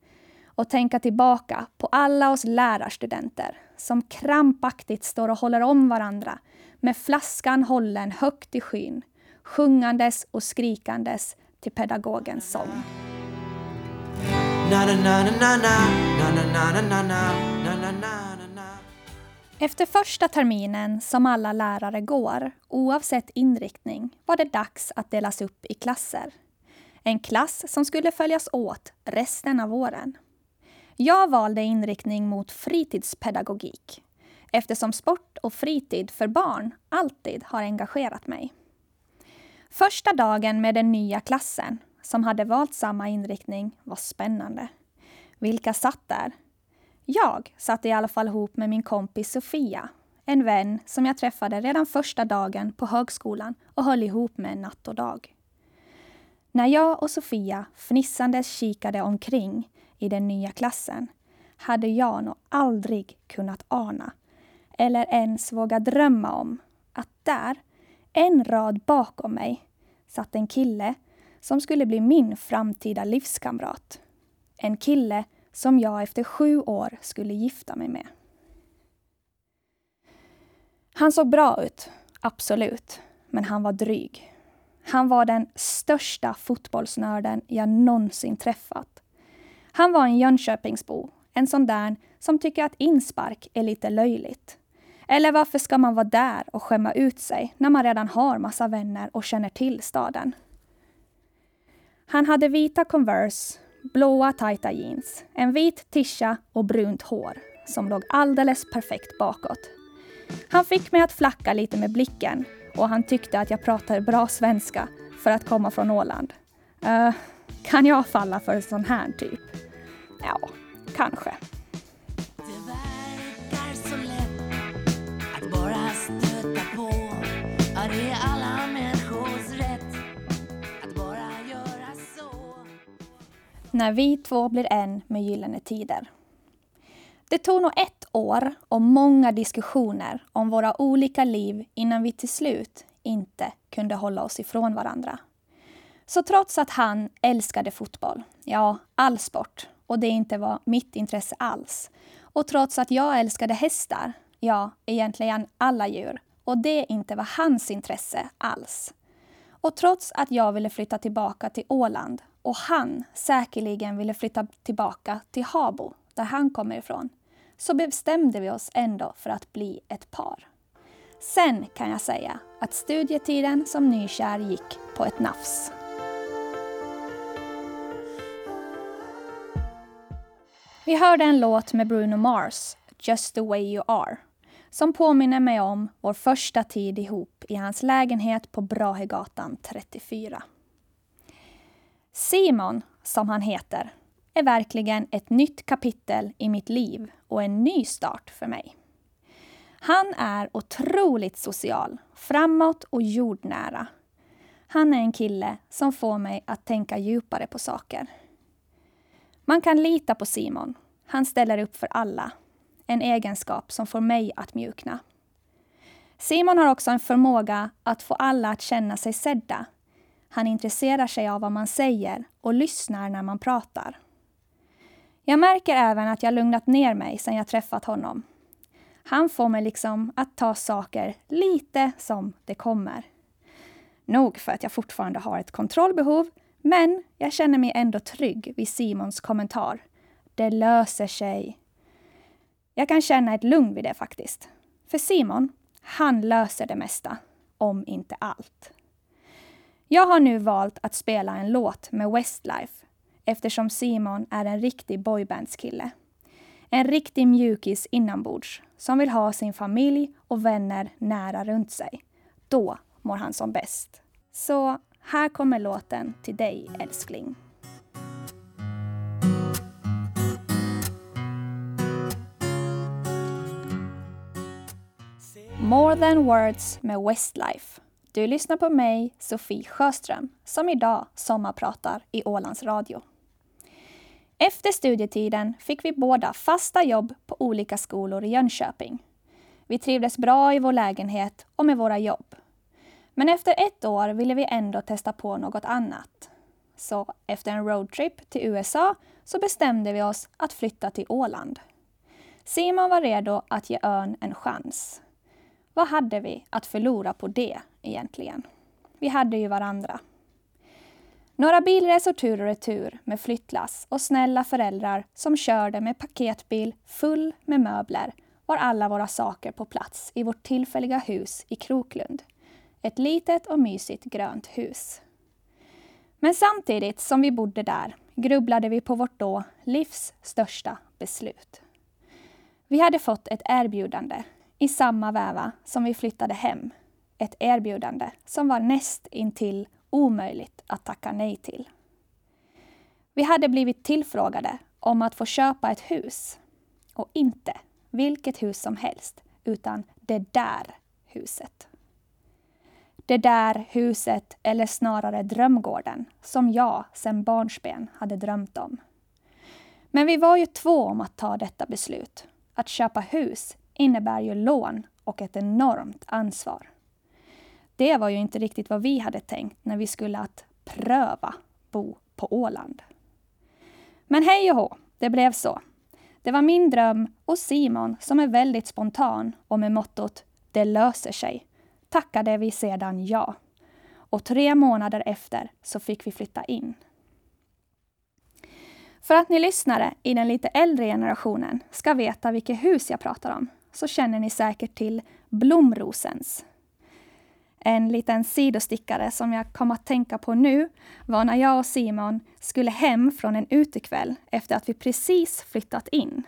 och 0.47 0.71
tänka 0.71 1.01
tillbaka 1.01 1.67
på 1.79 1.87
alla 1.93 2.31
oss 2.31 2.45
lärarstudenter 2.45 3.59
som 3.77 4.03
krampaktigt 4.03 5.05
står 5.05 5.29
och 5.29 5.39
håller 5.39 5.61
om 5.61 5.89
varandra 5.89 6.39
med 6.77 6.97
flaskan 6.97 7.65
hållen 7.65 8.11
högt 8.11 8.55
i 8.55 8.61
skyn, 8.61 9.03
sjungandes 9.43 10.27
och 10.31 10.43
skrikandes 10.43 11.37
till 11.65 11.73
pedagogens 11.73 12.51
sång. 12.51 12.83
Efter 19.59 19.87
första 19.87 20.29
terminen 20.29 21.01
som 21.01 21.27
alla 21.27 21.53
lärare 21.53 22.01
går, 22.01 22.51
oavsett 22.69 23.31
inriktning, 23.35 24.17
var 24.27 24.37
det 24.37 24.53
dags 24.53 24.93
att 24.97 25.11
delas 25.11 25.41
upp 25.41 25.67
i 25.69 25.75
klasser. 25.75 26.35
En 27.03 27.19
klass 27.19 27.65
som 27.69 27.85
skulle 27.85 28.13
följas 28.13 28.49
åt 28.53 28.93
resten 29.05 29.61
av 29.61 29.75
åren. 29.75 30.17
Jag 30.97 31.31
valde 31.31 31.63
inriktning 31.63 32.29
mot 32.29 32.53
fritidspedagogik 32.53 34.03
eftersom 34.53 34.93
sport 34.93 35.39
och 35.43 35.53
fritid 35.53 36.11
för 36.11 36.27
barn 36.27 36.75
alltid 36.89 37.45
har 37.47 37.63
engagerat 37.63 38.27
mig. 38.27 38.53
Första 39.77 40.13
dagen 40.13 40.61
med 40.61 40.75
den 40.75 40.93
nya 40.93 41.21
klassen, 41.21 41.79
som 42.03 42.25
hade 42.25 42.45
valt 42.45 42.75
samma 42.75 43.09
inriktning, 43.09 43.71
var 43.85 43.97
spännande. 43.97 44.69
Vilka 45.39 45.73
satt 45.73 46.01
där? 46.07 46.33
Jag 47.05 47.55
satt 47.59 47.85
i 47.85 47.93
alla 47.93 48.09
fall 48.09 48.27
ihop 48.27 48.57
med 48.57 48.71
min 48.71 48.83
kompis 48.83 49.33
Sofia, 49.33 49.89
en 50.25 50.45
vän 50.45 50.79
som 50.87 51.07
jag 51.07 51.19
träffade 51.19 51.61
redan 51.61 51.87
första 51.87 52.25
dagen 52.25 52.73
på 52.73 52.87
högskolan 52.87 53.55
och 53.75 53.85
höll 53.85 54.03
ihop 54.03 54.39
med 54.39 54.59
natt 54.59 54.89
och 54.89 54.95
dag. 54.95 55.35
När 56.53 56.67
jag 56.67 57.03
och 57.03 57.11
Sofia 57.11 57.65
fnissandes 57.75 58.49
kikade 58.49 59.03
omkring 59.03 59.69
i 59.99 60.09
den 60.09 60.29
nya 60.29 60.51
klassen 60.51 61.09
hade 61.57 61.87
jag 61.87 62.25
nog 62.25 62.35
aldrig 62.49 63.19
kunnat 63.27 63.65
ana 63.69 64.13
eller 64.79 65.07
ens 65.11 65.53
våga 65.53 65.79
drömma 65.79 66.33
om 66.33 66.59
att 66.93 67.11
där, 67.23 67.57
en 68.15 68.45
rad 68.45 68.81
bakom 68.87 69.35
mig, 69.35 69.65
satt 70.07 70.35
en 70.35 70.47
kille 70.47 70.95
som 71.41 71.61
skulle 71.61 71.87
bli 71.87 72.01
min 72.01 72.37
framtida 72.37 73.05
livskamrat. 73.05 74.01
En 74.57 74.77
kille 74.77 75.25
som 75.53 75.79
jag 75.79 76.03
efter 76.03 76.25
sju 76.25 76.61
år 76.61 76.99
skulle 77.01 77.35
gifta 77.35 77.77
mig 77.77 77.89
med. 77.89 78.07
Han 80.95 81.13
såg 81.13 81.29
bra 81.29 81.63
ut, 81.65 81.91
absolut, 82.21 83.01
men 83.31 83.45
han 83.45 83.63
var 83.63 83.73
dryg. 83.73 84.33
Han 84.85 85.09
var 85.09 85.25
den 85.25 85.47
största 85.55 86.35
fotbollsnörden 86.35 87.41
jag 87.47 87.69
någonsin 87.69 88.37
träffat. 88.37 89.03
Han 89.73 89.93
var 89.93 90.05
en 90.05 90.19
Jönköpingsbo, 90.19 91.09
en 91.33 91.47
sån 91.47 91.67
där 91.67 91.97
som 92.19 92.39
tycker 92.39 92.65
att 92.65 92.75
inspark 92.79 93.49
är 93.55 93.63
lite 93.63 93.91
löjligt. 93.91 94.59
Eller 95.09 95.33
varför 95.33 95.59
ska 95.59 95.79
man 95.79 95.95
vara 95.95 96.05
där 96.05 96.45
och 96.53 96.63
skämma 96.63 96.93
ut 96.93 97.19
sig 97.19 97.55
när 97.59 97.71
man 97.71 97.83
redan 97.83 98.09
har 98.09 98.39
massa 98.39 98.69
vänner 98.69 99.11
och 99.13 99.25
känner 99.25 99.49
till 99.49 99.83
staden? 99.83 100.33
Han 102.07 102.27
hade 102.27 102.49
vita 102.49 102.85
Converse, 102.85 103.59
blåa 103.83 104.33
tajta 104.33 104.73
jeans, 104.73 105.25
en 105.35 105.53
vit 105.53 105.91
tisha 105.91 106.37
och 106.53 106.65
brunt 106.65 107.03
hår 107.03 107.39
som 107.67 107.89
låg 107.89 108.05
alldeles 108.09 108.71
perfekt 108.73 109.19
bakåt. 109.19 109.71
Han 110.49 110.65
fick 110.65 110.93
mig 110.93 111.01
att 111.01 111.13
flacka 111.13 111.53
lite 111.53 111.77
med 111.77 111.93
blicken 111.93 112.45
och 112.77 112.89
han 112.89 113.03
tyckte 113.03 113.41
att 113.41 113.51
jag 113.51 113.63
pratade 113.63 114.01
bra 114.01 114.27
svenska 114.27 114.89
för 115.23 115.31
att 115.31 115.49
komma 115.49 115.71
från 115.71 115.91
Åland. 115.91 116.33
Uh, 116.85 117.11
kan 117.63 117.87
jag 117.87 118.07
falla 118.07 118.41
för 118.41 118.55
en 118.55 118.63
sån 118.63 118.85
här 118.85 119.13
typ? 119.19 119.41
Ja, 120.21 120.49
kanske. 120.97 121.35
När 133.75 133.93
vi 133.93 134.17
två 134.17 134.49
blir 134.49 134.73
en 134.73 135.03
med 135.07 135.25
Gyllene 135.25 135.61
Tider. 135.61 136.11
Det 137.29 137.39
tog 137.39 137.63
nog 137.63 137.73
ett 137.77 138.05
år 138.13 138.55
och 138.69 138.81
många 138.81 139.33
diskussioner 139.33 140.25
om 140.33 140.51
våra 140.51 140.81
olika 140.81 141.25
liv 141.25 141.65
innan 141.75 142.03
vi 142.03 142.13
till 142.13 142.29
slut 142.29 142.85
inte 143.03 143.53
kunde 143.71 143.95
hålla 143.95 144.23
oss 144.23 144.41
ifrån 144.41 144.75
varandra. 144.75 145.19
Så 146.07 146.23
trots 146.23 146.59
att 146.59 146.71
han 146.71 147.09
älskade 147.23 147.71
fotboll, 147.71 148.23
ja, 148.45 148.79
all 148.95 149.19
sport, 149.19 149.69
och 149.87 149.99
det 149.99 150.09
inte 150.09 150.39
var 150.39 150.59
mitt 150.65 150.97
intresse 150.97 151.35
alls. 151.39 151.91
Och 152.21 152.47
trots 152.47 152.79
att 152.79 152.91
jag 152.91 153.21
älskade 153.21 153.55
hästar, 153.55 154.13
ja, 154.41 154.71
egentligen 154.87 155.47
alla 155.59 155.89
djur, 155.89 156.21
och 156.45 156.59
det 156.59 156.87
inte 156.89 157.15
var 157.15 157.29
hans 157.37 157.71
intresse 157.71 158.29
alls. 158.39 158.95
Och 159.51 159.77
trots 159.77 160.13
att 160.13 160.31
jag 160.31 160.53
ville 160.53 160.71
flytta 160.71 160.99
tillbaka 160.99 161.51
till 161.51 161.65
Åland 161.69 162.23
och 162.45 162.57
han 162.57 163.05
säkerligen 163.15 163.97
ville 163.97 164.15
flytta 164.15 164.47
tillbaka 164.63 165.21
till 165.31 165.45
Habo, 165.45 165.95
där 166.15 166.25
han 166.25 166.51
kommer 166.51 166.79
ifrån, 166.79 167.09
så 167.57 167.75
bestämde 167.75 168.41
vi 168.41 168.51
oss 168.51 168.71
ändå 168.75 169.13
för 169.17 169.31
att 169.31 169.53
bli 169.53 169.81
ett 169.89 170.11
par. 170.11 170.49
Sen 171.21 171.67
kan 171.75 171.91
jag 171.91 172.01
säga 172.01 172.39
att 172.61 172.75
studietiden 172.75 173.67
som 173.67 173.91
nykär 173.91 174.39
gick 174.39 174.79
på 174.97 175.05
ett 175.05 175.19
nafs. 175.19 175.73
Vi 180.87 180.97
hörde 180.97 181.25
en 181.25 181.41
låt 181.41 181.73
med 181.73 181.87
Bruno 181.87 182.17
Mars, 182.17 182.77
Just 182.99 183.35
the 183.35 183.41
way 183.41 183.63
you 183.75 183.85
are, 183.87 184.17
som 184.71 184.93
påminner 184.93 185.41
mig 185.41 185.61
om 185.61 185.89
vår 186.01 186.13
första 186.13 186.65
tid 186.65 186.99
ihop 186.99 187.45
i 187.49 187.55
hans 187.55 187.83
lägenhet 187.83 188.53
på 188.53 188.61
Brahegatan 188.61 189.57
34. 189.63 190.43
Simon, 192.17 192.83
som 193.03 193.29
han 193.29 193.41
heter, 193.41 193.95
är 194.35 194.43
verkligen 194.43 195.07
ett 195.11 195.31
nytt 195.31 195.67
kapitel 195.67 196.33
i 196.39 196.49
mitt 196.49 196.69
liv 196.69 197.11
och 197.29 197.43
en 197.43 197.65
ny 197.65 197.85
start 197.85 198.31
för 198.31 198.47
mig. 198.47 198.77
Han 199.81 200.15
är 200.19 200.51
otroligt 200.53 201.37
social, 201.37 201.99
framåt 202.15 202.85
och 202.85 203.03
jordnära. 203.03 203.87
Han 204.67 204.95
är 204.95 204.99
en 204.99 205.13
kille 205.13 205.57
som 205.69 205.93
får 205.93 206.19
mig 206.19 206.45
att 206.47 206.65
tänka 206.65 206.99
djupare 206.99 207.47
på 207.47 207.59
saker. 207.59 208.07
Man 209.45 209.61
kan 209.61 209.83
lita 209.83 210.15
på 210.15 210.27
Simon. 210.27 210.75
Han 211.07 211.25
ställer 211.25 211.59
upp 211.59 211.77
för 211.77 211.89
alla. 211.91 212.33
En 212.87 213.03
egenskap 213.03 213.73
som 213.73 213.87
får 213.87 214.01
mig 214.01 214.33
att 214.37 214.55
mjukna. 214.55 214.99
Simon 216.19 216.59
har 216.59 216.67
också 216.67 216.91
en 216.91 217.01
förmåga 217.01 217.71
att 217.83 218.03
få 218.03 218.15
alla 218.15 218.51
att 218.51 218.63
känna 218.63 218.97
sig 218.97 219.13
sedda. 219.13 219.67
Han 220.35 220.47
intresserar 220.47 221.07
sig 221.07 221.29
av 221.29 221.41
vad 221.41 221.53
man 221.53 221.67
säger 221.67 222.25
och 222.41 222.55
lyssnar 222.55 223.11
när 223.11 223.23
man 223.23 223.39
pratar. 223.39 223.99
Jag 225.25 225.39
märker 225.39 225.77
även 225.77 226.09
att 226.09 226.23
jag 226.23 226.35
lugnat 226.35 226.67
ner 226.67 226.95
mig 226.95 227.19
sedan 227.19 227.35
jag 227.35 227.47
träffat 227.47 227.85
honom. 227.85 228.23
Han 229.05 229.29
får 229.29 229.49
mig 229.49 229.63
liksom 229.63 230.13
att 230.17 230.37
ta 230.37 230.55
saker 230.55 231.17
lite 231.29 231.93
som 231.99 232.33
det 232.45 232.55
kommer. 232.55 233.03
Nog 234.05 234.39
för 234.39 234.53
att 234.53 234.63
jag 234.63 234.73
fortfarande 234.73 235.19
har 235.19 235.39
ett 235.39 235.51
kontrollbehov, 235.51 236.31
men 236.63 237.03
jag 237.19 237.33
känner 237.33 237.59
mig 237.59 237.73
ändå 237.75 237.99
trygg 238.01 238.55
vid 238.57 238.69
Simons 238.69 239.21
kommentar. 239.21 239.83
Det 240.35 240.51
löser 240.51 241.07
sig. 241.07 241.59
Jag 242.75 242.89
kan 242.89 243.03
känna 243.03 243.35
ett 243.35 243.45
lugn 243.45 243.75
vid 243.75 243.85
det 243.85 243.95
faktiskt. 243.95 244.49
För 244.91 244.99
Simon, 244.99 245.49
han 245.83 246.21
löser 246.21 246.67
det 246.67 246.77
mesta, 246.77 247.17
om 247.59 247.85
inte 247.87 248.17
allt. 248.19 248.74
Jag 249.95 250.07
har 250.07 250.21
nu 250.21 250.39
valt 250.39 250.79
att 250.83 250.95
spela 250.95 251.37
en 251.37 251.53
låt 251.53 251.93
med 251.93 252.11
Westlife 252.11 252.87
eftersom 253.25 253.71
Simon 253.71 254.27
är 254.31 254.45
en 254.45 254.61
riktig 254.61 255.01
boybandskille. 255.01 255.91
En 256.71 256.85
riktig 256.85 257.29
mjukis 257.29 257.87
inombords 257.91 258.63
som 258.77 258.99
vill 258.99 259.09
ha 259.09 259.33
sin 259.33 259.53
familj 259.53 260.15
och 260.29 260.47
vänner 260.47 260.91
nära 260.99 261.45
runt 261.45 261.71
sig. 261.71 262.05
Då 262.49 262.79
mår 263.03 263.17
han 263.17 263.33
som 263.33 263.53
bäst. 263.53 264.03
Så 264.33 264.79
här 265.01 265.29
kommer 265.29 265.59
låten 265.59 266.15
till 266.23 266.37
dig, 266.37 266.71
älskling. 266.79 267.35
More 275.61 275.97
than 275.97 276.25
words 276.25 276.79
med 276.83 277.01
Westlife. 277.01 277.84
Du 278.15 278.27
lyssnar 278.27 278.57
på 278.57 278.69
mig, 278.71 279.15
Sofie 279.19 279.65
Sjöström, 279.65 280.29
som 280.45 280.69
idag 280.69 281.07
sommarpratar 281.15 282.03
i 282.13 282.23
Ålands 282.25 282.63
Radio. 282.63 283.03
Efter 284.39 284.73
studietiden 284.73 285.55
fick 285.61 285.85
vi 285.85 285.93
båda 285.93 286.33
fasta 286.33 286.83
jobb 286.83 287.15
på 287.27 287.37
olika 287.39 287.77
skolor 287.77 288.25
i 288.25 288.29
Jönköping. 288.29 289.03
Vi 289.67 289.79
trivdes 289.79 290.19
bra 290.19 290.55
i 290.55 290.59
vår 290.59 290.73
lägenhet 290.73 291.47
och 291.57 291.67
med 291.67 291.77
våra 291.77 291.99
jobb. 291.99 292.35
Men 293.15 293.29
efter 293.29 293.55
ett 293.67 293.85
år 293.85 294.09
ville 294.09 294.35
vi 294.35 294.47
ändå 294.51 294.81
testa 294.81 295.13
på 295.13 295.37
något 295.37 295.65
annat. 295.65 296.31
Så 296.77 297.15
efter 297.27 297.53
en 297.53 297.69
roadtrip 297.69 298.31
till 298.31 298.47
USA 298.47 298.95
så 299.25 299.39
bestämde 299.39 299.93
vi 299.93 300.03
oss 300.03 300.29
att 300.37 300.53
flytta 300.53 300.91
till 300.91 301.07
Åland. 301.09 301.61
Simon 302.45 302.91
var 302.91 303.01
redo 303.01 303.43
att 303.49 303.71
ge 303.71 303.79
ön 303.83 304.17
en 304.21 304.35
chans. 304.35 305.03
Vad 305.73 305.89
hade 305.89 306.21
vi 306.21 306.45
att 306.51 306.67
förlora 306.67 307.13
på 307.13 307.29
det 307.29 307.61
egentligen? 307.85 308.43
Vi 308.99 309.09
hade 309.09 309.37
ju 309.37 309.49
varandra. 309.49 310.01
Några 311.37 311.61
bilresor 311.61 312.13
tur 312.13 312.41
och 312.41 312.47
retur 312.47 312.99
med 313.05 313.21
flyttlass 313.21 313.87
och 313.89 314.01
snälla 314.01 314.45
föräldrar 314.45 315.05
som 315.15 315.37
körde 315.37 315.81
med 315.81 315.99
paketbil 315.99 316.75
full 316.87 317.33
med 317.45 317.61
möbler 317.61 318.13
var 318.47 318.57
alla 318.57 318.89
våra 318.89 319.07
saker 319.07 319.53
på 319.53 319.65
plats 319.65 320.13
i 320.15 320.23
vårt 320.23 320.43
tillfälliga 320.43 320.99
hus 320.99 321.45
i 321.49 321.57
Kroklund. 321.57 322.23
Ett 322.83 322.99
litet 322.99 323.47
och 323.47 323.59
mysigt 323.59 324.05
grönt 324.05 324.47
hus. 324.47 325.01
Men 326.19 326.35
samtidigt 326.35 327.01
som 327.01 327.21
vi 327.21 327.31
bodde 327.31 327.63
där 327.63 327.97
grubblade 328.15 328.69
vi 328.69 328.81
på 328.81 328.95
vårt 328.95 329.19
då 329.19 329.43
livs 329.65 330.13
största 330.23 330.79
beslut. 330.99 331.63
Vi 332.69 332.81
hade 332.81 332.99
fått 332.99 333.29
ett 333.29 333.43
erbjudande 333.45 334.23
i 334.59 334.69
samma 334.69 335.13
väva 335.13 335.53
som 335.65 335.85
vi 335.85 335.95
flyttade 335.95 336.35
hem. 336.35 336.71
Ett 337.25 337.35
erbjudande 337.39 338.11
som 338.25 338.49
var 338.49 338.61
näst 338.61 339.07
intill 339.11 339.69
omöjligt 339.91 340.63
att 340.67 340.85
tacka 340.85 341.13
nej 341.13 341.37
till. 341.37 341.69
Vi 343.15 343.23
hade 343.23 343.49
blivit 343.49 343.85
tillfrågade 343.85 344.59
om 344.81 345.03
att 345.03 345.15
få 345.15 345.25
köpa 345.25 345.71
ett 345.71 345.81
hus. 345.81 346.39
Och 346.95 347.11
inte 347.13 347.57
vilket 347.91 348.43
hus 348.43 348.61
som 348.61 348.77
helst, 348.77 349.21
utan 349.45 349.83
det 349.95 350.19
där 350.19 350.77
huset. 351.07 351.69
Det 352.97 353.19
där 353.19 353.65
huset, 353.71 354.37
eller 354.43 354.67
snarare 354.67 355.23
drömgården, 355.23 356.05
som 356.23 356.53
jag 356.53 356.85
sedan 356.95 357.23
barnsben 357.23 357.91
hade 357.95 358.17
drömt 358.17 358.59
om. 358.59 358.77
Men 359.91 360.07
vi 360.07 360.17
var 360.17 360.37
ju 360.37 360.47
två 360.47 360.85
om 360.85 361.01
att 361.01 361.17
ta 361.17 361.37
detta 361.37 361.67
beslut. 361.67 362.27
Att 362.55 362.69
köpa 362.69 363.01
hus 363.01 363.57
innebär 363.75 364.21
ju 364.21 364.35
lån 364.35 364.87
och 365.05 365.23
ett 365.23 365.37
enormt 365.37 366.05
ansvar. 366.07 366.74
Det 367.77 367.97
var 367.97 368.09
ju 368.09 368.17
inte 368.17 368.39
riktigt 368.39 368.71
vad 368.71 368.83
vi 368.83 368.99
hade 368.99 369.21
tänkt 369.21 369.59
när 369.63 369.77
vi 369.77 369.87
skulle 369.87 370.19
att 370.19 370.45
pröva 370.65 371.35
bo 371.71 371.97
på 372.17 372.29
Åland. 372.31 372.83
Men 374.07 374.23
hej 374.23 374.51
och 374.51 374.57
hå, 374.57 374.77
det 374.99 375.11
blev 375.11 375.33
så. 375.33 375.61
Det 376.23 376.31
var 376.31 376.43
min 376.43 376.71
dröm 376.71 377.07
och 377.25 377.39
Simon, 377.39 377.97
som 378.01 378.21
är 378.21 378.29
väldigt 378.29 378.67
spontan 378.67 379.33
och 379.49 379.61
med 379.61 379.73
mottot 379.73 380.25
”det 380.53 380.65
löser 380.65 381.13
sig”, 381.13 381.47
tackade 381.89 382.37
vi 382.39 382.51
sedan 382.51 383.07
ja. 383.07 383.35
Och 383.95 384.25
tre 384.25 384.55
månader 384.55 385.03
efter 385.07 385.51
så 385.63 385.81
fick 385.81 386.07
vi 386.07 386.13
flytta 386.13 386.45
in. 386.45 386.75
För 389.03 389.15
att 389.15 389.29
ni 389.29 389.39
lyssnare 389.39 389.95
i 390.03 390.15
den 390.15 390.29
lite 390.29 390.49
äldre 390.49 390.87
generationen 390.87 391.61
ska 391.71 391.95
veta 391.95 392.33
vilket 392.33 392.63
hus 392.65 392.91
jag 392.91 393.01
pratar 393.01 393.37
om 393.37 393.47
så 393.73 393.87
känner 393.87 394.21
ni 394.21 394.31
säkert 394.31 394.75
till 394.75 395.03
Blomrosens 395.29 396.45
en 397.67 397.89
liten 397.89 398.25
sidostickare 398.25 399.11
som 399.11 399.33
jag 399.33 399.53
kom 399.53 399.71
att 399.71 399.87
tänka 399.87 400.19
på 400.19 400.35
nu 400.35 400.69
var 401.07 401.25
när 401.25 401.37
jag 401.37 401.59
och 401.59 401.67
Simon 401.67 402.21
skulle 402.41 402.71
hem 402.71 403.13
från 403.13 403.37
en 403.37 403.47
utekväll 403.51 404.15
efter 404.31 404.57
att 404.57 404.69
vi 404.69 404.75
precis 404.75 405.43
flyttat 405.43 405.89
in. 405.89 406.23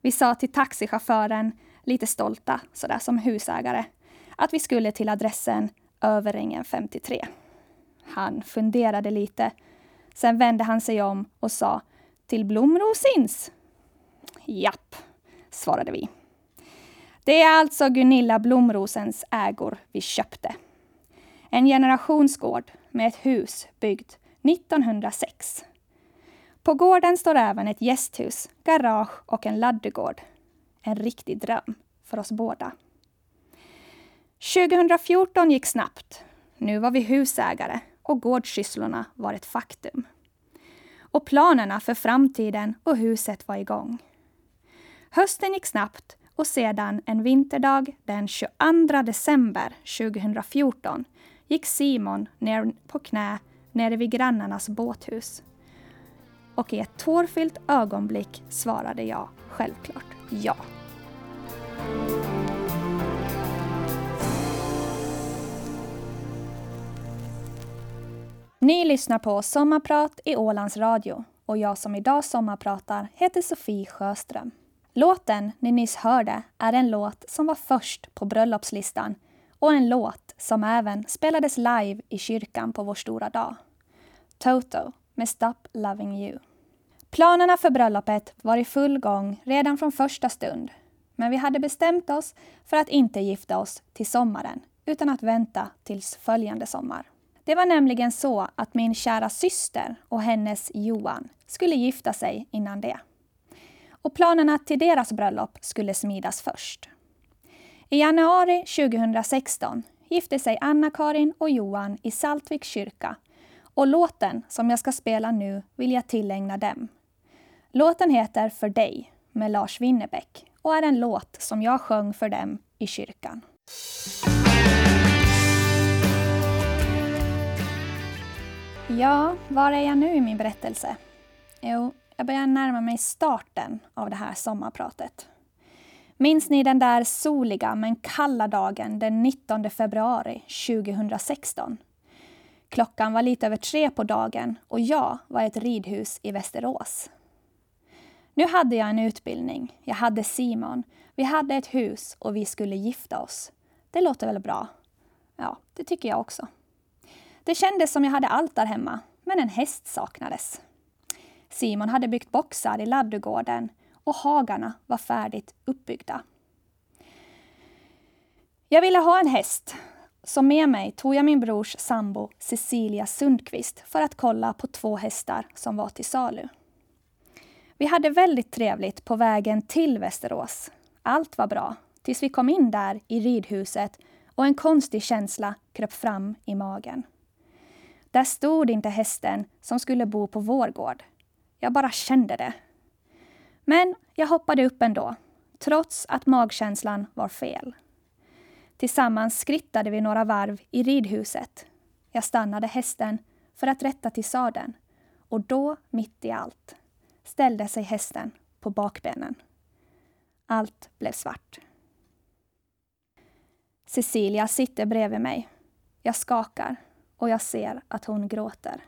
Vi 0.00 0.12
sa 0.12 0.34
till 0.34 0.52
taxichauffören, 0.52 1.52
lite 1.82 2.06
stolta 2.06 2.60
sådär 2.72 2.98
som 2.98 3.18
husägare, 3.18 3.84
att 4.36 4.54
vi 4.54 4.58
skulle 4.58 4.92
till 4.92 5.08
adressen 5.08 5.68
Överängen 6.00 6.64
53. 6.64 7.26
Han 8.04 8.42
funderade 8.42 9.10
lite. 9.10 9.50
Sen 10.14 10.38
vände 10.38 10.64
han 10.64 10.80
sig 10.80 11.02
om 11.02 11.24
och 11.40 11.52
sa 11.52 11.80
till 12.26 12.44
Blomrosins. 12.44 13.52
Japp, 14.44 14.96
svarade 15.50 15.92
vi. 15.92 16.08
Det 17.26 17.42
är 17.42 17.58
alltså 17.60 17.88
Gunilla 17.88 18.38
Blomrosens 18.38 19.24
ägor 19.30 19.78
vi 19.92 20.00
köpte. 20.00 20.54
En 21.50 21.66
generationsgård 21.66 22.72
med 22.90 23.06
ett 23.06 23.16
hus 23.16 23.66
byggt 23.80 24.18
1906. 24.42 25.64
På 26.62 26.74
gården 26.74 27.16
står 27.16 27.34
även 27.34 27.68
ett 27.68 27.82
gästhus, 27.82 28.48
garage 28.64 29.10
och 29.26 29.46
en 29.46 29.60
laddugård. 29.60 30.20
En 30.82 30.96
riktig 30.96 31.38
dröm 31.38 31.74
för 32.04 32.18
oss 32.18 32.32
båda. 32.32 32.72
2014 34.54 35.50
gick 35.50 35.66
snabbt. 35.66 36.24
Nu 36.58 36.78
var 36.78 36.90
vi 36.90 37.00
husägare 37.00 37.80
och 38.02 38.20
gårdssysslorna 38.20 39.04
var 39.14 39.34
ett 39.34 39.46
faktum. 39.46 40.06
Och 41.00 41.26
planerna 41.26 41.80
för 41.80 41.94
framtiden 41.94 42.74
och 42.82 42.96
huset 42.96 43.48
var 43.48 43.56
igång. 43.56 43.98
Hösten 45.10 45.52
gick 45.52 45.66
snabbt 45.66 46.16
och 46.36 46.46
sedan 46.46 47.00
en 47.06 47.22
vinterdag 47.22 47.96
den 48.04 48.28
22 48.28 49.02
december 49.06 49.72
2014 49.98 51.04
gick 51.48 51.66
Simon 51.66 52.28
ner 52.38 52.72
på 52.86 52.98
knä 52.98 53.38
nere 53.72 53.96
vid 53.96 54.10
grannarnas 54.10 54.68
båthus. 54.68 55.42
Och 56.54 56.72
i 56.72 56.78
ett 56.78 56.98
tårfyllt 56.98 57.58
ögonblick 57.68 58.42
svarade 58.48 59.02
jag 59.02 59.28
självklart 59.48 60.16
ja. 60.30 60.56
Ni 68.58 68.84
lyssnar 68.84 69.18
på 69.18 69.42
Sommarprat 69.42 70.20
i 70.24 70.36
Ålands 70.36 70.76
Radio 70.76 71.24
och 71.46 71.58
jag 71.58 71.78
som 71.78 71.94
idag 71.94 72.24
sommarpratar 72.24 73.08
heter 73.14 73.42
Sofie 73.42 73.86
Sjöström. 73.86 74.50
Låten 74.98 75.52
ni 75.58 75.72
nyss 75.72 75.96
hörde 75.96 76.42
är 76.58 76.72
en 76.72 76.90
låt 76.90 77.24
som 77.28 77.46
var 77.46 77.54
först 77.54 78.14
på 78.14 78.24
bröllopslistan 78.24 79.14
och 79.58 79.72
en 79.72 79.88
låt 79.88 80.34
som 80.38 80.64
även 80.64 81.04
spelades 81.08 81.56
live 81.56 82.00
i 82.08 82.18
kyrkan 82.18 82.72
på 82.72 82.82
vår 82.82 82.94
stora 82.94 83.30
dag. 83.30 83.56
Toto 84.38 84.92
med 85.14 85.28
Stop 85.28 85.54
Loving 85.72 86.16
You. 86.16 86.38
Planerna 87.10 87.56
för 87.56 87.70
bröllopet 87.70 88.34
var 88.42 88.56
i 88.56 88.64
full 88.64 88.98
gång 88.98 89.40
redan 89.44 89.78
från 89.78 89.92
första 89.92 90.28
stund. 90.28 90.70
Men 91.16 91.30
vi 91.30 91.36
hade 91.36 91.58
bestämt 91.58 92.10
oss 92.10 92.34
för 92.64 92.76
att 92.76 92.88
inte 92.88 93.20
gifta 93.20 93.58
oss 93.58 93.82
till 93.92 94.06
sommaren 94.06 94.60
utan 94.86 95.08
att 95.08 95.22
vänta 95.22 95.68
tills 95.82 96.16
följande 96.16 96.66
sommar. 96.66 97.10
Det 97.44 97.54
var 97.54 97.66
nämligen 97.66 98.12
så 98.12 98.48
att 98.54 98.74
min 98.74 98.94
kära 98.94 99.28
syster 99.28 99.96
och 100.08 100.22
hennes 100.22 100.70
Johan 100.74 101.28
skulle 101.46 101.74
gifta 101.74 102.12
sig 102.12 102.48
innan 102.50 102.80
det 102.80 102.98
och 104.06 104.14
planerna 104.14 104.58
till 104.58 104.78
deras 104.78 105.12
bröllop 105.12 105.58
skulle 105.60 105.94
smidas 105.94 106.42
först. 106.42 106.88
I 107.90 108.00
januari 108.00 108.64
2016 108.76 109.82
gifte 110.08 110.38
sig 110.38 110.58
Anna-Karin 110.60 111.34
och 111.38 111.50
Johan 111.50 111.98
i 112.02 112.10
Saltviks 112.10 112.68
kyrka 112.68 113.16
och 113.74 113.86
låten 113.86 114.42
som 114.48 114.70
jag 114.70 114.78
ska 114.78 114.92
spela 114.92 115.30
nu 115.30 115.62
vill 115.76 115.92
jag 115.92 116.06
tillägna 116.06 116.56
dem. 116.56 116.88
Låten 117.72 118.10
heter 118.10 118.48
För 118.48 118.68
dig 118.68 119.12
med 119.32 119.50
Lars 119.50 119.80
Winnerbäck 119.80 120.44
och 120.62 120.76
är 120.76 120.82
en 120.82 121.00
låt 121.00 121.42
som 121.42 121.62
jag 121.62 121.80
sjöng 121.80 122.14
för 122.14 122.28
dem 122.28 122.58
i 122.78 122.86
kyrkan. 122.86 123.40
Ja, 128.88 129.36
var 129.48 129.72
är 129.72 129.86
jag 129.86 129.98
nu 129.98 130.14
i 130.14 130.20
min 130.20 130.36
berättelse? 130.36 130.96
Jo, 131.60 131.92
jag 132.16 132.26
börjar 132.26 132.46
närma 132.46 132.80
mig 132.80 132.98
starten 132.98 133.78
av 133.94 134.10
det 134.10 134.16
här 134.16 134.34
sommarpratet. 134.34 135.28
Minns 136.16 136.50
ni 136.50 136.62
den 136.62 136.78
där 136.78 137.04
soliga 137.04 137.74
men 137.74 137.96
kalla 137.96 138.48
dagen 138.48 138.98
den 138.98 139.22
19 139.22 139.70
februari 139.70 140.44
2016? 140.66 141.76
Klockan 142.68 143.12
var 143.12 143.22
lite 143.22 143.46
över 143.46 143.56
tre 143.56 143.90
på 143.90 144.04
dagen 144.04 144.58
och 144.68 144.80
jag 144.80 145.18
var 145.28 145.42
i 145.42 145.46
ett 145.46 145.56
ridhus 145.56 146.20
i 146.22 146.32
Västerås. 146.32 147.10
Nu 148.34 148.46
hade 148.46 148.76
jag 148.76 148.90
en 148.90 148.98
utbildning, 148.98 149.80
jag 149.82 149.94
hade 149.94 150.24
Simon, 150.24 150.82
vi 151.14 151.22
hade 151.22 151.54
ett 151.54 151.74
hus 151.74 152.16
och 152.18 152.36
vi 152.36 152.44
skulle 152.44 152.76
gifta 152.76 153.20
oss. 153.20 153.52
Det 153.90 154.00
låter 154.00 154.26
väl 154.26 154.40
bra? 154.40 154.66
Ja, 155.36 155.58
det 155.74 155.84
tycker 155.84 156.08
jag 156.08 156.20
också. 156.20 156.46
Det 157.44 157.54
kändes 157.54 157.92
som 157.92 158.04
jag 158.04 158.10
hade 158.10 158.28
allt 158.28 158.54
där 158.54 158.66
hemma, 158.66 159.00
men 159.24 159.38
en 159.38 159.48
häst 159.48 159.86
saknades. 159.86 160.60
Simon 161.50 161.88
hade 161.88 162.08
byggt 162.08 162.30
boxar 162.30 162.80
i 162.80 162.86
laddugården 162.86 163.68
och 164.04 164.14
hagarna 164.14 164.72
var 164.86 164.98
färdigt 164.98 165.54
uppbyggda. 165.64 166.22
Jag 168.68 168.80
ville 168.80 168.98
ha 168.98 169.20
en 169.20 169.28
häst, 169.28 169.74
så 170.24 170.42
med 170.42 170.68
mig 170.68 170.92
tog 170.92 171.14
jag 171.14 171.24
min 171.24 171.40
brors 171.40 171.76
sambo 171.78 172.30
Cecilia 172.38 173.06
Sundqvist 173.06 173.82
för 173.86 174.02
att 174.02 174.14
kolla 174.14 174.52
på 174.52 174.66
två 174.66 174.96
hästar 174.96 175.46
som 175.54 175.76
var 175.76 175.88
till 175.88 176.04
salu. 176.04 176.48
Vi 177.78 177.86
hade 177.86 178.10
väldigt 178.10 178.50
trevligt 178.50 179.04
på 179.04 179.16
vägen 179.16 179.62
till 179.62 179.98
Västerås. 179.98 180.70
Allt 181.02 181.38
var 181.38 181.46
bra, 181.46 181.76
tills 182.02 182.22
vi 182.22 182.28
kom 182.28 182.48
in 182.48 182.70
där 182.70 183.00
i 183.08 183.20
ridhuset 183.20 183.98
och 184.34 184.46
en 184.46 184.54
konstig 184.54 185.02
känsla 185.02 185.54
kröp 185.72 185.92
fram 185.92 186.34
i 186.44 186.54
magen. 186.54 187.02
Där 188.10 188.24
stod 188.24 188.70
inte 188.70 188.88
hästen 188.88 189.44
som 189.60 189.80
skulle 189.80 190.06
bo 190.06 190.26
på 190.26 190.40
vår 190.40 190.68
gård. 190.68 191.02
Jag 191.66 191.72
bara 191.72 191.90
kände 191.90 192.36
det. 192.36 192.52
Men 193.64 193.94
jag 194.14 194.26
hoppade 194.26 194.66
upp 194.66 194.82
ändå, 194.82 195.14
trots 195.58 196.06
att 196.08 196.26
magkänslan 196.26 197.06
var 197.14 197.28
fel. 197.28 197.74
Tillsammans 198.76 199.38
skrittade 199.38 199.90
vi 199.90 200.00
några 200.00 200.24
varv 200.24 200.60
i 200.70 200.82
ridhuset. 200.82 201.66
Jag 202.10 202.24
stannade 202.24 202.66
hästen 202.66 203.18
för 203.54 203.66
att 203.66 203.82
rätta 203.82 204.10
till 204.10 204.24
sadeln 204.24 204.72
och 205.28 205.40
då, 205.40 205.76
mitt 205.90 206.24
i 206.24 206.30
allt, 206.30 206.76
ställde 207.24 207.68
sig 207.68 207.82
hästen 207.82 208.30
på 208.60 208.70
bakbenen. 208.70 209.34
Allt 210.46 210.90
blev 210.98 211.12
svart. 211.12 211.58
Cecilia 213.86 214.48
sitter 214.48 214.86
bredvid 214.86 215.20
mig. 215.20 215.48
Jag 216.02 216.16
skakar 216.16 216.76
och 217.16 217.28
jag 217.28 217.40
ser 217.40 217.82
att 217.88 218.04
hon 218.04 218.28
gråter. 218.28 218.84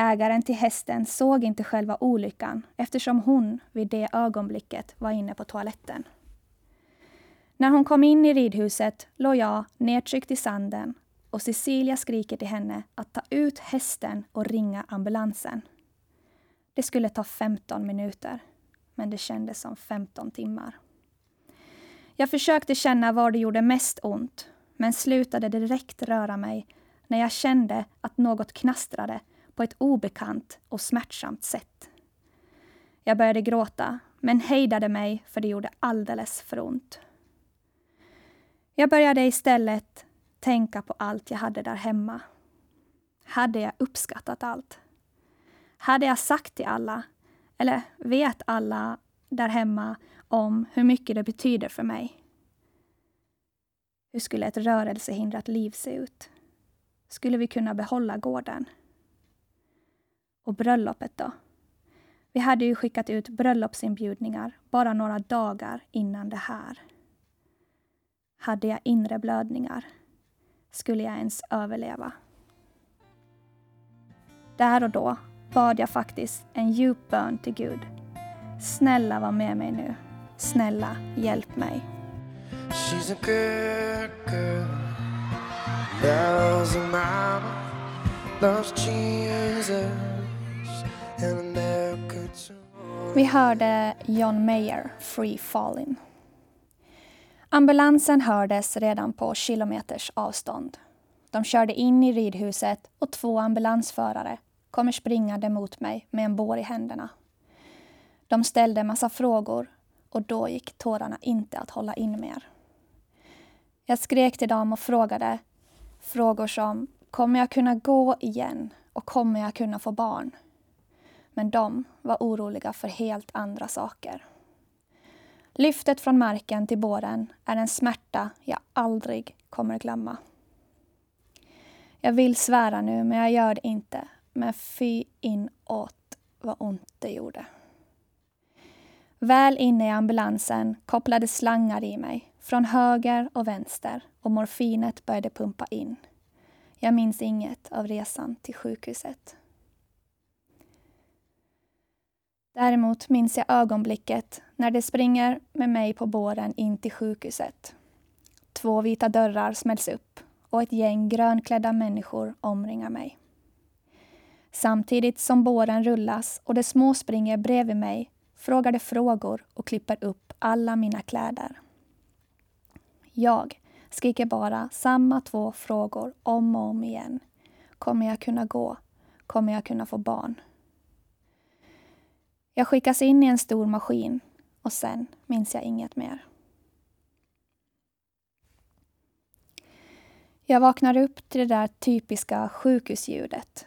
Ägaren 0.00 0.42
till 0.42 0.54
hästen 0.54 1.06
såg 1.06 1.44
inte 1.44 1.64
själva 1.64 1.96
olyckan 2.00 2.62
eftersom 2.76 3.20
hon 3.20 3.58
vid 3.72 3.88
det 3.88 4.08
ögonblicket 4.12 4.94
var 4.98 5.10
inne 5.10 5.34
på 5.34 5.44
toaletten. 5.44 6.04
När 7.56 7.70
hon 7.70 7.84
kom 7.84 8.04
in 8.04 8.24
i 8.24 8.34
ridhuset 8.34 9.08
låg 9.16 9.36
jag 9.36 9.64
nedtryckt 9.76 10.30
i 10.30 10.36
sanden 10.36 10.94
och 11.30 11.42
Cecilia 11.42 11.96
skriker 11.96 12.36
till 12.36 12.48
henne 12.48 12.82
att 12.94 13.12
ta 13.12 13.20
ut 13.30 13.58
hästen 13.58 14.24
och 14.32 14.44
ringa 14.44 14.84
ambulansen. 14.88 15.62
Det 16.74 16.82
skulle 16.82 17.08
ta 17.08 17.24
15 17.24 17.86
minuter, 17.86 18.38
men 18.94 19.10
det 19.10 19.18
kändes 19.18 19.60
som 19.60 19.76
15 19.76 20.30
timmar. 20.30 20.78
Jag 22.16 22.30
försökte 22.30 22.74
känna 22.74 23.12
var 23.12 23.30
det 23.30 23.38
gjorde 23.38 23.62
mest 23.62 23.98
ont, 24.02 24.48
men 24.76 24.92
slutade 24.92 25.48
direkt 25.48 26.02
röra 26.02 26.36
mig 26.36 26.66
när 27.06 27.20
jag 27.20 27.32
kände 27.32 27.84
att 28.00 28.18
något 28.18 28.52
knastrade 28.52 29.20
på 29.58 29.62
ett 29.62 29.76
obekant 29.78 30.58
och 30.68 30.80
smärtsamt 30.80 31.42
sätt. 31.42 31.90
Jag 33.04 33.18
började 33.18 33.42
gråta, 33.42 33.98
men 34.20 34.40
hejdade 34.40 34.88
mig 34.88 35.24
för 35.26 35.40
det 35.40 35.48
gjorde 35.48 35.70
alldeles 35.80 36.42
för 36.42 36.60
ont. 36.60 37.00
Jag 38.74 38.90
började 38.90 39.26
istället 39.26 40.06
tänka 40.40 40.82
på 40.82 40.94
allt 40.98 41.30
jag 41.30 41.38
hade 41.38 41.62
där 41.62 41.74
hemma. 41.74 42.20
Hade 43.24 43.60
jag 43.60 43.72
uppskattat 43.78 44.42
allt? 44.42 44.80
Hade 45.76 46.06
jag 46.06 46.18
sagt 46.18 46.54
till 46.54 46.66
alla, 46.66 47.02
eller 47.56 47.82
vet 47.96 48.42
alla 48.46 48.98
där 49.28 49.48
hemma 49.48 49.96
om 50.28 50.66
hur 50.72 50.84
mycket 50.84 51.16
det 51.16 51.24
betyder 51.24 51.68
för 51.68 51.82
mig? 51.82 52.24
Hur 54.12 54.20
skulle 54.20 54.46
ett 54.46 54.56
rörelsehindrat 54.56 55.48
liv 55.48 55.70
se 55.70 55.94
ut? 55.94 56.30
Skulle 57.08 57.36
vi 57.36 57.46
kunna 57.46 57.74
behålla 57.74 58.16
gården? 58.16 58.64
Och 60.48 60.54
bröllopet 60.54 61.12
då? 61.16 61.30
Vi 62.32 62.40
hade 62.40 62.64
ju 62.64 62.74
skickat 62.74 63.10
ut 63.10 63.28
bröllopsinbjudningar 63.28 64.52
bara 64.70 64.92
några 64.92 65.18
dagar 65.18 65.80
innan 65.90 66.28
det 66.28 66.36
här. 66.36 66.78
Hade 68.38 68.66
jag 68.66 68.80
inre 68.82 69.18
blödningar? 69.18 69.84
Skulle 70.70 71.02
jag 71.02 71.16
ens 71.16 71.40
överleva? 71.50 72.12
Där 74.56 74.82
och 74.82 74.90
då 74.90 75.16
bad 75.52 75.80
jag 75.80 75.90
faktiskt 75.90 76.46
en 76.52 76.72
djup 76.72 77.10
bön 77.10 77.38
till 77.38 77.54
Gud. 77.54 77.80
Snälla 78.60 79.20
var 79.20 79.32
med 79.32 79.56
mig 79.56 79.72
nu. 79.72 79.94
Snälla, 80.36 80.96
hjälp 81.16 81.56
mig. 81.56 81.80
She's 82.70 83.12
a 83.12 83.16
good 83.20 84.32
girl 84.32 84.66
Loves 86.02 86.74
her 86.74 86.86
mama 86.86 87.68
Loves 88.40 88.86
Jesus 88.86 90.17
vi 93.14 93.24
hörde 93.24 93.94
John 94.06 94.44
Mayer, 94.44 94.92
Free 94.98 95.36
Fallin'. 95.38 95.94
Ambulansen 97.48 98.20
hördes 98.20 98.76
redan 98.76 99.12
på 99.12 99.34
kilometers 99.34 100.12
avstånd. 100.14 100.78
De 101.30 101.44
körde 101.44 101.74
in 101.74 102.02
i 102.02 102.12
ridhuset 102.12 102.90
och 102.98 103.10
två 103.10 103.38
ambulansförare 103.38 104.38
kommer 104.70 104.92
springande 104.92 105.48
mot 105.48 105.80
mig 105.80 106.06
med 106.10 106.24
en 106.24 106.36
bår 106.36 106.58
i 106.58 106.62
händerna. 106.62 107.08
De 108.28 108.44
ställde 108.44 108.84
massa 108.84 109.08
frågor 109.08 109.70
och 110.10 110.22
då 110.22 110.48
gick 110.48 110.78
tårarna 110.78 111.18
inte 111.20 111.58
att 111.58 111.70
hålla 111.70 111.94
in 111.94 112.20
mer. 112.20 112.48
Jag 113.86 113.98
skrek 113.98 114.38
till 114.38 114.48
dem 114.48 114.72
och 114.72 114.78
frågade 114.78 115.38
frågor 116.00 116.46
som 116.46 116.86
Kommer 117.10 117.38
jag 117.38 117.50
kunna 117.50 117.74
gå 117.74 118.16
igen? 118.20 118.74
Och 118.92 119.06
kommer 119.06 119.40
jag 119.40 119.54
kunna 119.54 119.78
få 119.78 119.92
barn? 119.92 120.30
Men 121.38 121.50
de 121.50 121.84
var 122.02 122.16
oroliga 122.20 122.72
för 122.72 122.88
helt 122.88 123.30
andra 123.32 123.68
saker. 123.68 124.24
Lyftet 125.54 126.00
från 126.00 126.18
marken 126.18 126.66
till 126.66 126.78
båren 126.78 127.32
är 127.44 127.56
en 127.56 127.68
smärta 127.68 128.30
jag 128.44 128.58
aldrig 128.72 129.36
kommer 129.50 129.78
glömma. 129.78 130.16
Jag 132.00 132.12
vill 132.12 132.36
svära 132.36 132.80
nu, 132.80 133.04
men 133.04 133.18
jag 133.18 133.30
gör 133.30 133.54
det 133.54 133.66
inte. 133.66 134.08
Men 134.32 134.52
fy 134.52 135.04
inåt 135.20 136.18
vad 136.40 136.56
ont 136.58 136.94
det 136.98 137.10
gjorde. 137.10 137.46
Väl 139.18 139.58
inne 139.58 139.86
i 139.86 139.90
ambulansen 139.90 140.76
kopplades 140.86 141.36
slangar 141.36 141.84
i 141.84 141.96
mig 141.96 142.32
från 142.40 142.64
höger 142.64 143.30
och 143.32 143.48
vänster 143.48 144.02
och 144.20 144.30
morfinet 144.30 145.06
började 145.06 145.30
pumpa 145.30 145.66
in. 145.70 145.96
Jag 146.78 146.94
minns 146.94 147.22
inget 147.22 147.72
av 147.72 147.86
resan 147.86 148.36
till 148.36 148.54
sjukhuset. 148.54 149.36
Däremot 152.58 153.08
minns 153.08 153.36
jag 153.36 153.46
ögonblicket 153.48 154.42
när 154.56 154.70
de 154.70 154.82
springer 154.82 155.40
med 155.52 155.70
mig 155.70 155.94
på 155.94 156.06
båren 156.06 156.54
in 156.56 156.78
till 156.78 156.92
sjukhuset. 156.92 157.74
Två 158.52 158.80
vita 158.80 159.08
dörrar 159.08 159.52
smälls 159.52 159.88
upp 159.88 160.20
och 160.50 160.62
ett 160.62 160.72
gäng 160.72 161.08
grönklädda 161.08 161.72
människor 161.72 162.34
omringar 162.40 162.90
mig. 162.90 163.18
Samtidigt 164.52 165.18
som 165.18 165.44
båren 165.44 165.84
rullas 165.84 166.40
och 166.44 166.54
de 166.54 166.62
små 166.62 166.94
springer 166.94 167.36
bredvid 167.36 167.76
mig 167.76 168.10
frågar 168.36 168.72
de 168.72 168.78
frågor 168.78 169.44
och 169.54 169.66
klipper 169.66 169.96
upp 170.00 170.32
alla 170.38 170.76
mina 170.76 171.02
kläder. 171.02 171.60
Jag 173.12 173.60
skriker 173.90 174.26
bara 174.26 174.68
samma 174.72 175.20
två 175.20 175.52
frågor 175.52 176.14
om 176.22 176.56
och 176.56 176.62
om 176.62 176.84
igen. 176.84 177.20
Kommer 177.78 178.06
jag 178.06 178.20
kunna 178.20 178.44
gå? 178.44 178.76
Kommer 179.26 179.52
jag 179.52 179.64
kunna 179.64 179.86
få 179.86 179.98
barn? 179.98 180.34
Jag 182.58 182.68
skickas 182.68 183.02
in 183.02 183.22
i 183.22 183.26
en 183.26 183.38
stor 183.38 183.66
maskin 183.66 184.20
och 184.62 184.72
sen 184.72 185.06
minns 185.26 185.54
jag 185.54 185.62
inget 185.62 185.96
mer. 185.96 186.24
Jag 190.44 190.60
vaknar 190.60 190.96
upp 190.96 191.28
till 191.28 191.40
det 191.40 191.54
där 191.54 191.66
typiska 191.66 192.48
sjukhusljudet. 192.48 193.66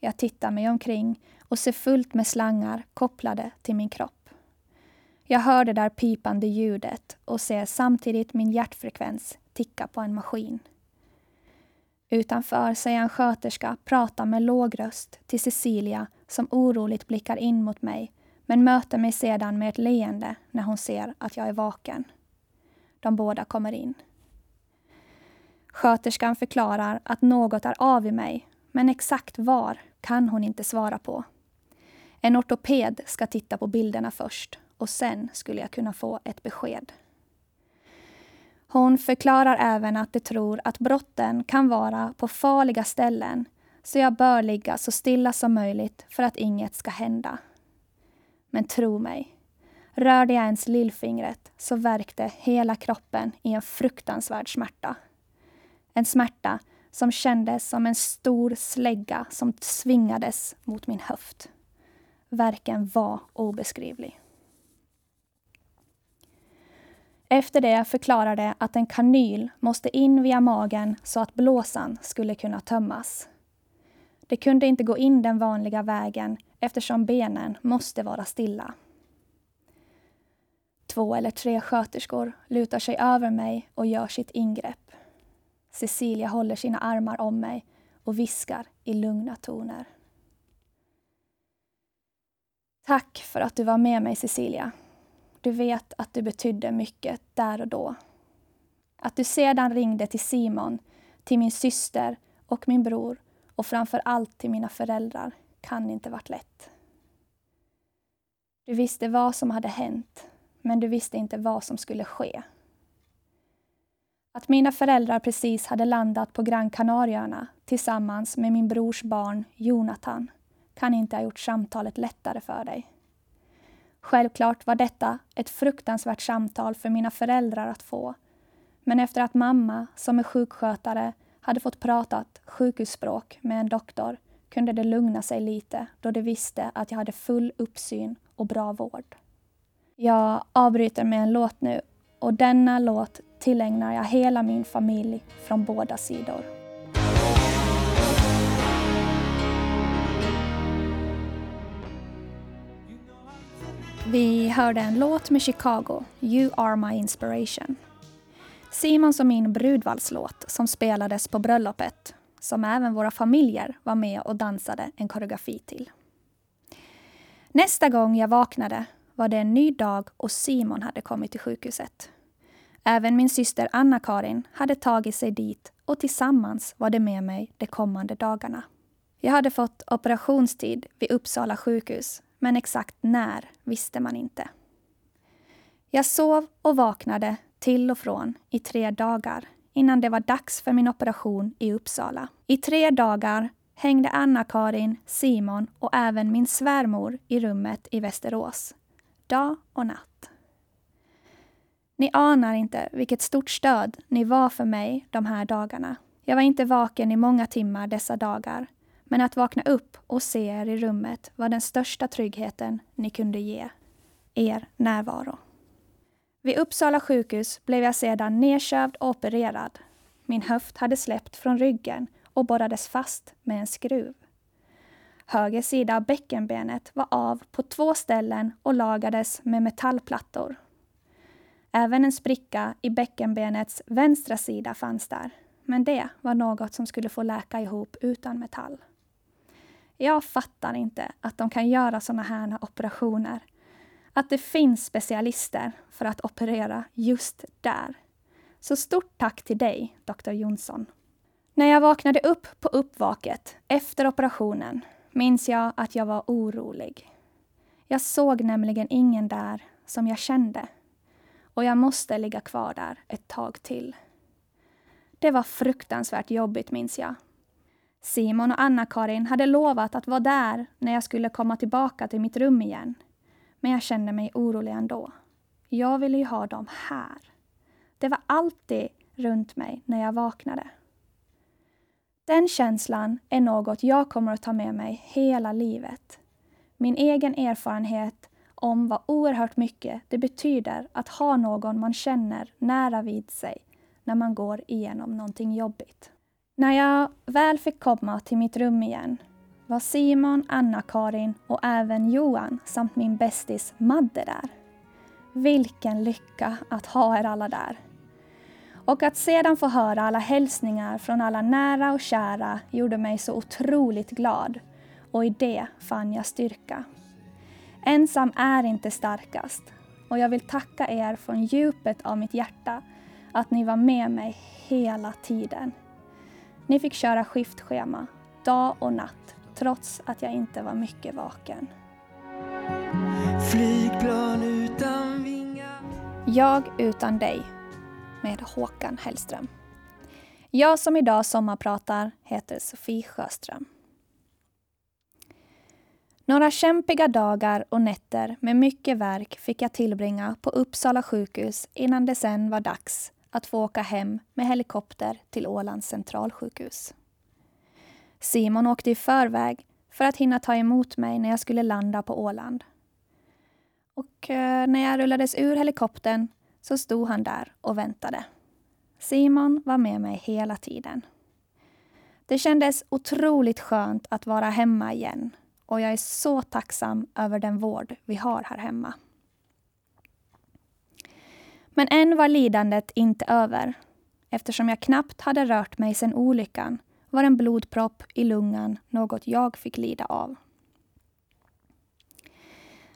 Jag 0.00 0.16
tittar 0.16 0.50
mig 0.50 0.68
omkring 0.68 1.20
och 1.40 1.58
ser 1.58 1.72
fullt 1.72 2.14
med 2.14 2.26
slangar 2.26 2.86
kopplade 2.94 3.50
till 3.62 3.74
min 3.74 3.88
kropp. 3.88 4.30
Jag 5.24 5.40
hör 5.40 5.64
det 5.64 5.72
där 5.72 5.88
pipande 5.88 6.46
ljudet 6.46 7.16
och 7.24 7.40
ser 7.40 7.66
samtidigt 7.66 8.34
min 8.34 8.50
hjärtfrekvens 8.50 9.38
ticka 9.52 9.86
på 9.86 10.00
en 10.00 10.14
maskin. 10.14 10.58
Utanför 12.10 12.74
ser 12.74 12.90
jag 12.90 13.02
en 13.02 13.08
sköterska 13.08 13.76
prata 13.84 14.24
med 14.24 14.42
låg 14.42 14.80
röst 14.80 15.20
till 15.26 15.40
Cecilia 15.40 16.06
som 16.28 16.48
oroligt 16.50 17.06
blickar 17.06 17.36
in 17.36 17.62
mot 17.64 17.82
mig 17.82 18.12
men 18.48 18.64
möter 18.64 18.98
mig 18.98 19.12
sedan 19.12 19.58
med 19.58 19.68
ett 19.68 19.78
leende 19.78 20.34
när 20.50 20.62
hon 20.62 20.76
ser 20.76 21.14
att 21.18 21.36
jag 21.36 21.48
är 21.48 21.52
vaken. 21.52 22.04
De 23.00 23.16
båda 23.16 23.44
kommer 23.44 23.72
in. 23.72 23.94
Sköterskan 25.66 26.36
förklarar 26.36 27.00
att 27.02 27.22
något 27.22 27.64
är 27.64 27.74
av 27.78 28.06
i 28.06 28.12
mig, 28.12 28.48
men 28.72 28.88
exakt 28.88 29.38
var 29.38 29.80
kan 30.00 30.28
hon 30.28 30.44
inte 30.44 30.64
svara 30.64 30.98
på. 30.98 31.24
En 32.20 32.36
ortoped 32.36 33.00
ska 33.06 33.26
titta 33.26 33.58
på 33.58 33.66
bilderna 33.66 34.10
först 34.10 34.58
och 34.76 34.88
sen 34.88 35.28
skulle 35.32 35.60
jag 35.60 35.70
kunna 35.70 35.92
få 35.92 36.20
ett 36.24 36.42
besked. 36.42 36.92
Hon 38.68 38.98
förklarar 38.98 39.56
även 39.60 39.96
att 39.96 40.12
de 40.12 40.20
tror 40.20 40.60
att 40.64 40.78
brotten 40.78 41.44
kan 41.44 41.68
vara 41.68 42.14
på 42.16 42.28
farliga 42.28 42.84
ställen 42.84 43.44
så 43.82 43.98
jag 43.98 44.12
bör 44.12 44.42
ligga 44.42 44.78
så 44.78 44.92
stilla 44.92 45.32
som 45.32 45.54
möjligt 45.54 46.06
för 46.10 46.22
att 46.22 46.36
inget 46.36 46.74
ska 46.74 46.90
hända. 46.90 47.38
Men 48.50 48.64
tro 48.64 48.98
mig, 48.98 49.36
rörde 49.94 50.34
jag 50.34 50.44
ens 50.44 50.68
lillfingret 50.68 51.52
så 51.56 51.76
värkte 51.76 52.32
hela 52.36 52.74
kroppen 52.74 53.32
i 53.42 53.52
en 53.52 53.62
fruktansvärd 53.62 54.52
smärta. 54.52 54.96
En 55.94 56.04
smärta 56.04 56.58
som 56.90 57.12
kändes 57.12 57.68
som 57.68 57.86
en 57.86 57.94
stor 57.94 58.54
slägga 58.54 59.26
som 59.30 59.52
svingades 59.60 60.56
mot 60.64 60.86
min 60.86 61.00
höft. 61.00 61.48
Verken 62.28 62.90
var 62.94 63.20
obeskrivlig. 63.32 64.20
Efter 67.28 67.60
det 67.60 67.84
förklarade 67.84 68.54
att 68.58 68.76
en 68.76 68.86
kanyl 68.86 69.50
måste 69.60 69.96
in 69.96 70.22
via 70.22 70.40
magen 70.40 70.96
så 71.02 71.20
att 71.20 71.34
blåsan 71.34 71.98
skulle 72.02 72.34
kunna 72.34 72.60
tömmas. 72.60 73.28
Det 74.20 74.36
kunde 74.36 74.66
inte 74.66 74.84
gå 74.84 74.98
in 74.98 75.22
den 75.22 75.38
vanliga 75.38 75.82
vägen 75.82 76.36
eftersom 76.60 77.04
benen 77.04 77.58
måste 77.62 78.02
vara 78.02 78.24
stilla. 78.24 78.74
Två 80.86 81.14
eller 81.14 81.30
tre 81.30 81.60
sköterskor 81.60 82.32
lutar 82.48 82.78
sig 82.78 82.96
över 82.98 83.30
mig 83.30 83.70
och 83.74 83.86
gör 83.86 84.06
sitt 84.06 84.30
ingrepp. 84.30 84.90
Cecilia 85.70 86.28
håller 86.28 86.56
sina 86.56 86.78
armar 86.78 87.20
om 87.20 87.40
mig 87.40 87.64
och 88.04 88.18
viskar 88.18 88.66
i 88.84 88.94
lugna 88.94 89.36
toner. 89.36 89.84
Tack 92.86 93.18
för 93.18 93.40
att 93.40 93.56
du 93.56 93.64
var 93.64 93.78
med 93.78 94.02
mig, 94.02 94.16
Cecilia. 94.16 94.72
Du 95.40 95.50
vet 95.50 95.92
att 95.98 96.14
du 96.14 96.22
betydde 96.22 96.72
mycket 96.72 97.20
där 97.34 97.60
och 97.60 97.68
då. 97.68 97.94
Att 98.96 99.16
du 99.16 99.24
sedan 99.24 99.74
ringde 99.74 100.06
till 100.06 100.20
Simon, 100.20 100.78
till 101.24 101.38
min 101.38 101.50
syster 101.50 102.16
och 102.46 102.68
min 102.68 102.82
bror 102.82 103.22
och 103.54 103.66
framför 103.66 104.00
allt 104.04 104.38
till 104.38 104.50
mina 104.50 104.68
föräldrar 104.68 105.32
kan 105.60 105.90
inte 105.90 106.10
varit 106.10 106.28
lätt. 106.28 106.70
Du 108.64 108.74
visste 108.74 109.08
vad 109.08 109.34
som 109.34 109.50
hade 109.50 109.68
hänt, 109.68 110.26
men 110.62 110.80
du 110.80 110.88
visste 110.88 111.16
inte 111.16 111.36
vad 111.36 111.64
som 111.64 111.78
skulle 111.78 112.04
ske. 112.04 112.42
Att 114.32 114.48
mina 114.48 114.72
föräldrar 114.72 115.18
precis 115.18 115.66
hade 115.66 115.84
landat 115.84 116.32
på 116.32 116.42
Gran 116.42 116.70
Canaria 116.70 117.46
tillsammans 117.64 118.36
med 118.36 118.52
min 118.52 118.68
brors 118.68 119.02
barn 119.02 119.44
Jonathan 119.54 120.30
kan 120.74 120.94
inte 120.94 121.16
ha 121.16 121.22
gjort 121.22 121.38
samtalet 121.38 121.98
lättare 121.98 122.40
för 122.40 122.64
dig. 122.64 122.86
Självklart 124.00 124.66
var 124.66 124.74
detta 124.74 125.18
ett 125.34 125.50
fruktansvärt 125.50 126.20
samtal 126.20 126.74
för 126.74 126.90
mina 126.90 127.10
föräldrar 127.10 127.66
att 127.66 127.82
få. 127.82 128.14
Men 128.84 129.00
efter 129.00 129.22
att 129.22 129.34
mamma, 129.34 129.86
som 129.96 130.18
är 130.18 130.22
sjukskötare, 130.22 131.12
hade 131.40 131.60
fått 131.60 131.80
pratat 131.80 132.40
sjukhusspråk 132.46 133.38
med 133.42 133.60
en 133.60 133.68
doktor 133.68 134.16
kunde 134.48 134.72
det 134.72 134.84
lugna 134.84 135.22
sig 135.22 135.40
lite 135.40 135.86
då 136.00 136.10
de 136.10 136.22
visste 136.22 136.70
att 136.74 136.90
jag 136.90 136.98
hade 136.98 137.12
full 137.12 137.52
uppsyn 137.56 138.16
och 138.36 138.46
bra 138.46 138.72
vård. 138.72 139.16
Jag 139.96 140.44
avbryter 140.52 141.04
med 141.04 141.22
en 141.22 141.32
låt 141.32 141.60
nu 141.60 141.80
och 142.18 142.34
denna 142.34 142.78
låt 142.78 143.20
tillägnar 143.38 143.94
jag 143.94 144.04
hela 144.04 144.42
min 144.42 144.64
familj 144.64 145.24
från 145.42 145.64
båda 145.64 145.96
sidor. 145.96 146.42
Vi 154.12 154.48
hörde 154.48 154.80
en 154.80 154.98
låt 154.98 155.30
med 155.30 155.42
Chicago, 155.42 156.04
You 156.20 156.50
are 156.56 156.76
my 156.76 156.96
inspiration. 156.96 157.76
Simons 158.70 159.20
och 159.20 159.26
min 159.26 159.52
brudvalslåt 159.52 160.44
som 160.46 160.68
spelades 160.68 161.28
på 161.28 161.38
bröllopet, 161.38 162.14
som 162.40 162.64
även 162.64 162.94
våra 162.94 163.10
familjer 163.10 163.78
var 163.82 163.94
med 163.94 164.20
och 164.20 164.36
dansade 164.36 164.90
en 164.96 165.08
koreografi 165.08 165.58
till. 165.58 165.90
Nästa 167.52 167.88
gång 167.88 168.16
jag 168.16 168.28
vaknade 168.28 168.84
var 169.14 169.28
det 169.28 169.36
en 169.36 169.54
ny 169.54 169.70
dag 169.70 170.08
och 170.16 170.30
Simon 170.30 170.82
hade 170.82 171.00
kommit 171.00 171.30
till 171.30 171.40
sjukhuset. 171.40 172.10
Även 172.84 173.16
min 173.16 173.28
syster 173.28 173.68
Anna-Karin 173.72 174.42
hade 174.52 174.74
tagit 174.74 175.14
sig 175.14 175.30
dit 175.30 175.72
och 175.84 175.98
tillsammans 176.00 176.74
var 176.78 176.90
de 176.90 177.00
med 177.00 177.24
mig 177.24 177.52
de 177.56 177.66
kommande 177.66 178.14
dagarna. 178.14 178.62
Jag 179.20 179.32
hade 179.32 179.50
fått 179.50 179.82
operationstid 179.86 180.86
vid 180.98 181.12
Uppsala 181.12 181.56
sjukhus, 181.56 182.22
men 182.38 182.56
exakt 182.56 182.96
när 183.00 183.50
visste 183.64 184.00
man 184.00 184.16
inte. 184.16 184.48
Jag 185.90 186.06
sov 186.06 186.46
och 186.62 186.76
vaknade 186.76 187.36
till 187.58 187.90
och 187.90 187.98
från 187.98 188.34
i 188.50 188.58
tre 188.58 188.90
dagar 188.90 189.48
innan 189.78 190.00
det 190.00 190.08
var 190.08 190.20
dags 190.20 190.62
för 190.62 190.72
min 190.72 190.88
operation 190.88 191.54
i 191.58 191.72
Uppsala. 191.72 192.28
I 192.46 192.56
tre 192.56 192.90
dagar 192.90 193.48
hängde 193.74 194.08
Anna-Karin, 194.08 194.96
Simon 195.06 195.66
och 195.78 195.90
även 195.92 196.32
min 196.32 196.46
svärmor 196.46 197.18
i 197.28 197.40
rummet 197.40 197.88
i 197.90 198.00
Västerås. 198.00 198.74
Dag 199.26 199.56
och 199.72 199.86
natt. 199.86 200.30
Ni 201.96 202.10
anar 202.12 202.54
inte 202.54 202.88
vilket 202.92 203.22
stort 203.22 203.50
stöd 203.50 203.96
ni 204.08 204.24
var 204.24 204.48
för 204.48 204.64
mig 204.64 205.06
de 205.10 205.26
här 205.26 205.44
dagarna. 205.44 205.96
Jag 206.24 206.36
var 206.36 206.42
inte 206.42 206.64
vaken 206.64 207.12
i 207.12 207.16
många 207.16 207.46
timmar 207.46 207.86
dessa 207.86 208.16
dagar, 208.16 208.66
men 209.04 209.20
att 209.20 209.36
vakna 209.36 209.62
upp 209.62 209.98
och 210.06 210.22
se 210.22 210.46
er 210.46 210.66
i 210.66 210.76
rummet 210.76 211.30
var 211.36 211.48
den 211.48 211.60
största 211.60 212.08
tryggheten 212.08 212.78
ni 212.94 213.10
kunde 213.10 213.38
ge. 213.38 213.68
Er 214.34 214.68
närvaro. 214.76 215.38
Vid 216.42 216.58
Uppsala 216.58 217.00
sjukhus 217.00 217.60
blev 217.64 217.84
jag 217.84 217.94
sedan 217.94 218.40
nedkövd 218.40 218.96
och 218.96 219.08
opererad. 219.08 219.78
Min 220.26 220.42
höft 220.42 220.78
hade 220.78 220.96
släppt 220.96 221.36
från 221.36 221.58
ryggen 221.58 222.06
och 222.24 222.44
borrades 222.44 222.88
fast 222.88 223.34
med 223.42 223.60
en 223.60 223.66
skruv. 223.66 224.14
Höger 225.26 225.62
sida 225.62 225.96
av 225.96 226.04
bäckenbenet 226.04 226.90
var 226.94 227.06
av 227.10 227.42
på 227.50 227.62
två 227.62 227.94
ställen 227.94 228.52
och 228.62 228.74
lagades 228.74 229.40
med 229.44 229.62
metallplattor. 229.62 230.56
Även 231.72 232.04
en 232.04 232.12
spricka 232.12 232.74
i 232.82 232.90
bäckenbenets 232.90 233.82
vänstra 233.86 234.36
sida 234.36 234.74
fanns 234.74 235.08
där, 235.08 235.30
men 235.64 235.84
det 235.84 236.08
var 236.20 236.34
något 236.34 236.74
som 236.74 236.86
skulle 236.86 237.08
få 237.08 237.22
läka 237.22 237.60
ihop 237.60 237.96
utan 238.00 238.38
metall. 238.38 238.78
Jag 239.96 240.24
fattar 240.24 240.74
inte 240.74 241.12
att 241.20 241.38
de 241.38 241.50
kan 241.50 241.68
göra 241.68 242.00
såna 242.00 242.22
här 242.22 242.58
operationer. 242.60 243.40
Att 244.18 244.30
det 244.30 244.38
finns 244.38 244.84
specialister 244.84 245.72
för 245.90 246.04
att 246.04 246.24
operera 246.24 246.84
just 246.94 247.44
där. 247.60 247.94
Så 248.60 248.76
stort 248.76 249.18
tack 249.18 249.42
till 249.42 249.58
dig, 249.58 249.96
Dr 250.04 250.30
Jonsson. 250.30 250.86
När 251.54 251.66
jag 251.66 251.80
vaknade 251.80 252.20
upp 252.20 252.46
på 252.60 252.68
uppvaket 252.68 253.56
efter 253.68 254.06
operationen 254.06 254.80
minns 255.10 255.48
jag 255.48 255.72
att 255.76 255.94
jag 255.94 256.06
var 256.06 256.24
orolig. 256.26 257.10
Jag 257.86 258.00
såg 258.00 258.44
nämligen 258.44 258.86
ingen 258.90 259.28
där 259.28 259.64
som 259.86 260.06
jag 260.06 260.18
kände. 260.18 260.68
Och 261.54 261.64
jag 261.64 261.76
måste 261.76 262.18
ligga 262.18 262.40
kvar 262.40 262.74
där 262.74 262.98
ett 263.08 263.28
tag 263.28 263.62
till. 263.62 263.96
Det 265.18 265.30
var 265.30 265.42
fruktansvärt 265.42 266.30
jobbigt 266.30 266.70
minns 266.70 266.98
jag. 266.98 267.14
Simon 268.02 268.52
och 268.52 268.60
Anna-Karin 268.60 269.26
hade 269.26 269.46
lovat 269.46 269.94
att 269.94 270.06
vara 270.06 270.20
där 270.20 270.66
när 270.78 270.92
jag 270.92 271.02
skulle 271.02 271.28
komma 271.28 271.56
tillbaka 271.56 272.08
till 272.08 272.20
mitt 272.20 272.36
rum 272.36 272.62
igen. 272.62 272.94
Men 273.60 273.70
jag 273.70 273.82
kände 273.82 274.12
mig 274.12 274.30
orolig 274.34 274.72
ändå. 274.72 275.12
Jag 275.68 275.98
ville 275.98 276.18
ju 276.18 276.24
ha 276.24 276.46
dem 276.46 276.66
här. 276.88 277.18
Det 277.98 278.08
var 278.08 278.20
alltid 278.26 278.88
runt 279.14 279.56
mig 279.56 279.82
när 279.84 280.00
jag 280.02 280.12
vaknade. 280.12 280.66
Den 282.24 282.48
känslan 282.48 283.18
är 283.28 283.40
något 283.40 283.82
jag 283.82 284.08
kommer 284.08 284.32
att 284.32 284.42
ta 284.42 284.52
med 284.52 284.74
mig 284.74 285.02
hela 285.04 285.52
livet. 285.52 286.18
min 286.76 286.96
egen 286.96 287.34
erfarenhet 287.34 288.28
om 288.54 288.86
vad 288.86 289.02
oerhört 289.06 289.56
mycket 289.56 290.02
det 290.08 290.18
betyder 290.18 290.88
att 290.92 291.08
ha 291.08 291.36
någon 291.36 291.80
man 291.80 291.94
känner 291.94 292.52
nära 292.58 293.02
vid 293.02 293.30
sig 293.30 293.58
när 294.04 294.14
man 294.14 294.34
går 294.34 294.60
igenom 294.66 295.16
någonting 295.16 295.54
jobbigt. 295.54 296.10
När 296.56 296.72
jag 296.72 297.10
väl 297.26 297.58
fick 297.58 297.80
komma 297.80 298.20
till 298.20 298.38
mitt 298.38 298.56
rum 298.56 298.82
igen 298.82 299.16
var 299.68 299.80
Simon, 299.80 300.44
Anna-Karin 300.48 301.34
och 301.46 301.60
även 301.62 302.10
Johan 302.10 302.58
samt 302.64 302.96
min 302.96 303.16
bästis 303.16 303.74
Madde 303.78 304.24
där. 304.24 304.48
Vilken 305.32 306.04
lycka 306.04 306.56
att 306.70 306.86
ha 306.86 307.18
er 307.18 307.24
alla 307.24 307.48
där. 307.48 307.78
Och 308.84 309.02
att 309.02 309.16
sedan 309.16 309.56
få 309.56 309.68
höra 309.68 310.02
alla 310.02 310.18
hälsningar 310.18 310.98
från 310.98 311.20
alla 311.20 311.42
nära 311.42 311.92
och 311.92 312.00
kära 312.00 312.60
gjorde 312.70 312.98
mig 312.98 313.18
så 313.18 313.34
otroligt 313.34 314.10
glad 314.10 314.60
och 315.12 315.24
i 315.24 315.30
det 315.30 315.66
fann 315.78 316.12
jag 316.12 316.26
styrka. 316.26 316.84
Ensam 317.86 318.32
är 318.36 318.64
inte 318.64 318.90
starkast 318.90 319.62
och 320.10 320.18
jag 320.18 320.28
vill 320.28 320.40
tacka 320.40 320.88
er 320.88 321.16
från 321.16 321.44
djupet 321.44 322.02
av 322.02 322.18
mitt 322.18 322.34
hjärta 322.34 322.82
att 323.32 323.50
ni 323.50 323.64
var 323.64 323.76
med 323.76 324.10
mig 324.10 324.36
hela 324.68 325.12
tiden. 325.12 325.72
Ni 326.66 326.80
fick 326.80 326.94
köra 326.94 327.24
skiftschema, 327.24 328.06
dag 328.44 328.76
och 328.78 328.92
natt, 328.92 329.34
trots 329.58 330.02
att 330.04 330.22
jag 330.22 330.32
inte 330.32 330.62
var 330.62 330.74
mycket 330.74 331.14
vaken. 331.14 331.66
Flygplan 333.50 334.42
utan 334.42 335.22
vingar 335.22 335.80
Jag 336.26 336.80
utan 336.80 337.18
dig 337.18 337.42
med 338.22 338.40
Håkan 338.40 338.98
Hellström. 338.98 339.48
Jag 340.50 340.78
som 340.78 340.96
idag 340.96 341.26
sommarpratar 341.26 342.10
heter 342.24 342.58
Sofie 342.58 343.02
Sjöström. 343.02 343.64
Några 346.24 346.50
kämpiga 346.50 347.08
dagar 347.08 347.64
och 347.68 347.80
nätter 347.80 348.36
med 348.40 348.56
mycket 348.56 348.98
verk 348.98 349.38
fick 349.38 349.62
jag 349.62 349.72
tillbringa 349.72 350.36
på 350.40 350.50
Uppsala 350.50 351.02
sjukhus 351.02 351.68
innan 351.74 352.06
det 352.06 352.14
sen 352.14 352.50
var 352.50 352.60
dags 352.60 353.12
att 353.30 353.46
få 353.46 353.64
åka 353.64 353.82
hem 353.82 354.18
med 354.34 354.46
helikopter 354.46 355.22
till 355.30 355.46
Ålands 355.46 355.88
centralsjukhus. 355.88 356.94
Simon 358.20 358.66
åkte 358.66 358.90
i 358.90 358.94
förväg 358.94 359.66
för 359.90 360.04
att 360.04 360.16
hinna 360.16 360.38
ta 360.40 360.54
emot 360.54 360.96
mig 360.96 361.18
när 361.18 361.28
jag 361.28 361.40
skulle 361.40 361.62
landa 361.62 362.02
på 362.02 362.22
Åland. 362.22 362.64
Och 363.94 364.30
eh, 364.30 364.66
när 364.66 364.90
jag 364.90 365.00
rullades 365.00 365.34
ur 365.38 365.56
helikoptern 365.56 366.28
så 366.60 366.78
stod 366.78 367.08
han 367.08 367.22
där 367.22 367.52
och 367.60 367.78
väntade. 367.78 368.24
Simon 368.98 369.62
var 369.66 369.78
med 369.78 370.00
mig 370.00 370.20
hela 370.24 370.56
tiden. 370.56 371.06
Det 372.26 372.38
kändes 372.38 372.84
otroligt 372.88 373.60
skönt 373.60 374.06
att 374.10 374.26
vara 374.26 374.50
hemma 374.50 374.92
igen 374.92 375.30
och 375.66 375.80
jag 375.80 375.92
är 375.92 375.96
så 375.96 376.42
tacksam 376.42 377.06
över 377.14 377.38
den 377.38 377.58
vård 377.58 377.94
vi 378.04 378.14
har 378.14 378.42
här 378.42 378.56
hemma. 378.58 378.94
Men 381.70 381.88
än 381.90 382.16
var 382.16 382.28
lidandet 382.28 382.90
inte 382.94 383.24
över. 383.28 383.74
Eftersom 384.30 384.68
jag 384.68 384.80
knappt 384.80 385.20
hade 385.20 385.44
rört 385.44 385.78
mig 385.78 385.94
sedan 385.94 386.14
olyckan 386.14 386.78
var 387.10 387.24
en 387.24 387.36
blodpropp 387.36 388.02
i 388.14 388.24
lungan 388.24 388.78
något 388.88 389.26
jag 389.26 389.56
fick 389.56 389.76
lida 389.76 390.04
av. 390.04 390.36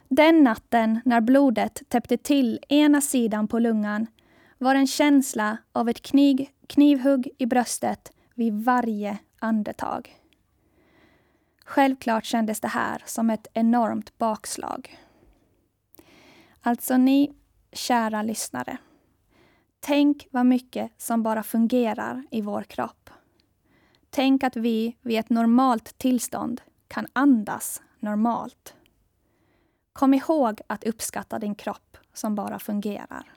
Den 0.07 0.43
natten 0.43 0.99
när 1.05 1.21
blodet 1.21 1.81
täppte 1.87 2.17
till 2.17 2.59
ena 2.69 3.01
sidan 3.01 3.47
på 3.47 3.59
lungan 3.59 4.07
var 4.57 4.75
en 4.75 4.87
känsla 4.87 5.57
av 5.71 5.89
ett 5.89 6.01
kniv, 6.01 6.47
knivhugg 6.67 7.29
i 7.37 7.45
bröstet 7.45 8.11
vid 8.35 8.53
varje 8.53 9.17
andetag. 9.39 10.19
Självklart 11.65 12.25
kändes 12.25 12.59
det 12.59 12.67
här 12.67 13.03
som 13.05 13.29
ett 13.29 13.47
enormt 13.53 14.17
bakslag. 14.17 14.99
Alltså 16.61 16.97
ni 16.97 17.33
kära 17.71 18.21
lyssnare. 18.21 18.77
Tänk 19.79 20.27
vad 20.31 20.45
mycket 20.45 20.91
som 21.01 21.23
bara 21.23 21.43
fungerar 21.43 22.23
i 22.31 22.41
vår 22.41 22.63
kropp. 22.63 23.02
Tänk 24.15 24.43
att 24.43 24.55
vi 24.55 24.97
vid 25.01 25.19
ett 25.19 25.29
normalt 25.29 25.97
tillstånd 25.97 26.61
kan 26.87 27.07
andas 27.13 27.81
normalt. 27.99 28.75
Kom 29.93 30.13
ihåg 30.13 30.61
att 30.67 30.83
uppskatta 30.83 31.39
din 31.39 31.55
kropp 31.55 31.97
som 32.13 32.35
bara 32.35 32.59
fungerar. 32.59 33.33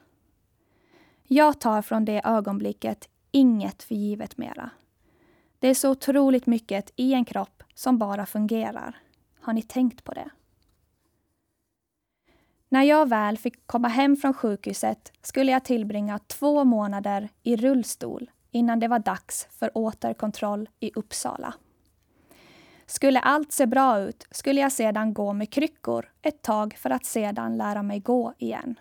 Jag 1.23 1.59
tar 1.59 1.81
från 1.81 2.05
det 2.05 2.21
ögonblicket 2.25 3.09
inget 3.31 3.83
för 3.83 3.95
givet 3.95 4.37
mera. 4.37 4.69
Det 5.59 5.67
är 5.67 5.73
så 5.73 5.91
otroligt 5.91 6.45
mycket 6.45 6.91
i 6.95 7.13
en 7.13 7.25
kropp 7.25 7.63
som 7.73 7.97
bara 7.97 8.25
fungerar. 8.25 8.97
Har 9.41 9.53
ni 9.53 9.61
tänkt 9.61 10.03
på 10.03 10.13
det? 10.13 10.29
När 12.69 12.83
jag 12.83 13.09
väl 13.09 13.37
fick 13.37 13.67
komma 13.67 13.87
hem 13.87 14.15
från 14.15 14.33
sjukhuset 14.33 15.13
skulle 15.21 15.51
jag 15.51 15.65
tillbringa 15.65 16.19
två 16.19 16.63
månader 16.63 17.29
i 17.43 17.55
rullstol 17.55 18.29
innan 18.51 18.79
det 18.79 18.87
var 18.87 18.99
dags 18.99 19.47
för 19.51 19.71
återkontroll 19.73 20.69
i 20.79 20.91
Uppsala. 20.95 21.53
Skulle 22.85 23.19
allt 23.19 23.51
se 23.51 23.65
bra 23.65 23.99
ut 23.99 24.27
skulle 24.31 24.61
jag 24.61 24.71
sedan 24.71 25.13
gå 25.13 25.33
med 25.33 25.53
kryckor 25.53 26.11
ett 26.21 26.41
tag 26.41 26.73
för 26.77 26.89
att 26.89 27.05
sedan 27.05 27.57
lära 27.57 27.83
mig 27.83 27.99
gå 27.99 28.33
igen. 28.37 28.79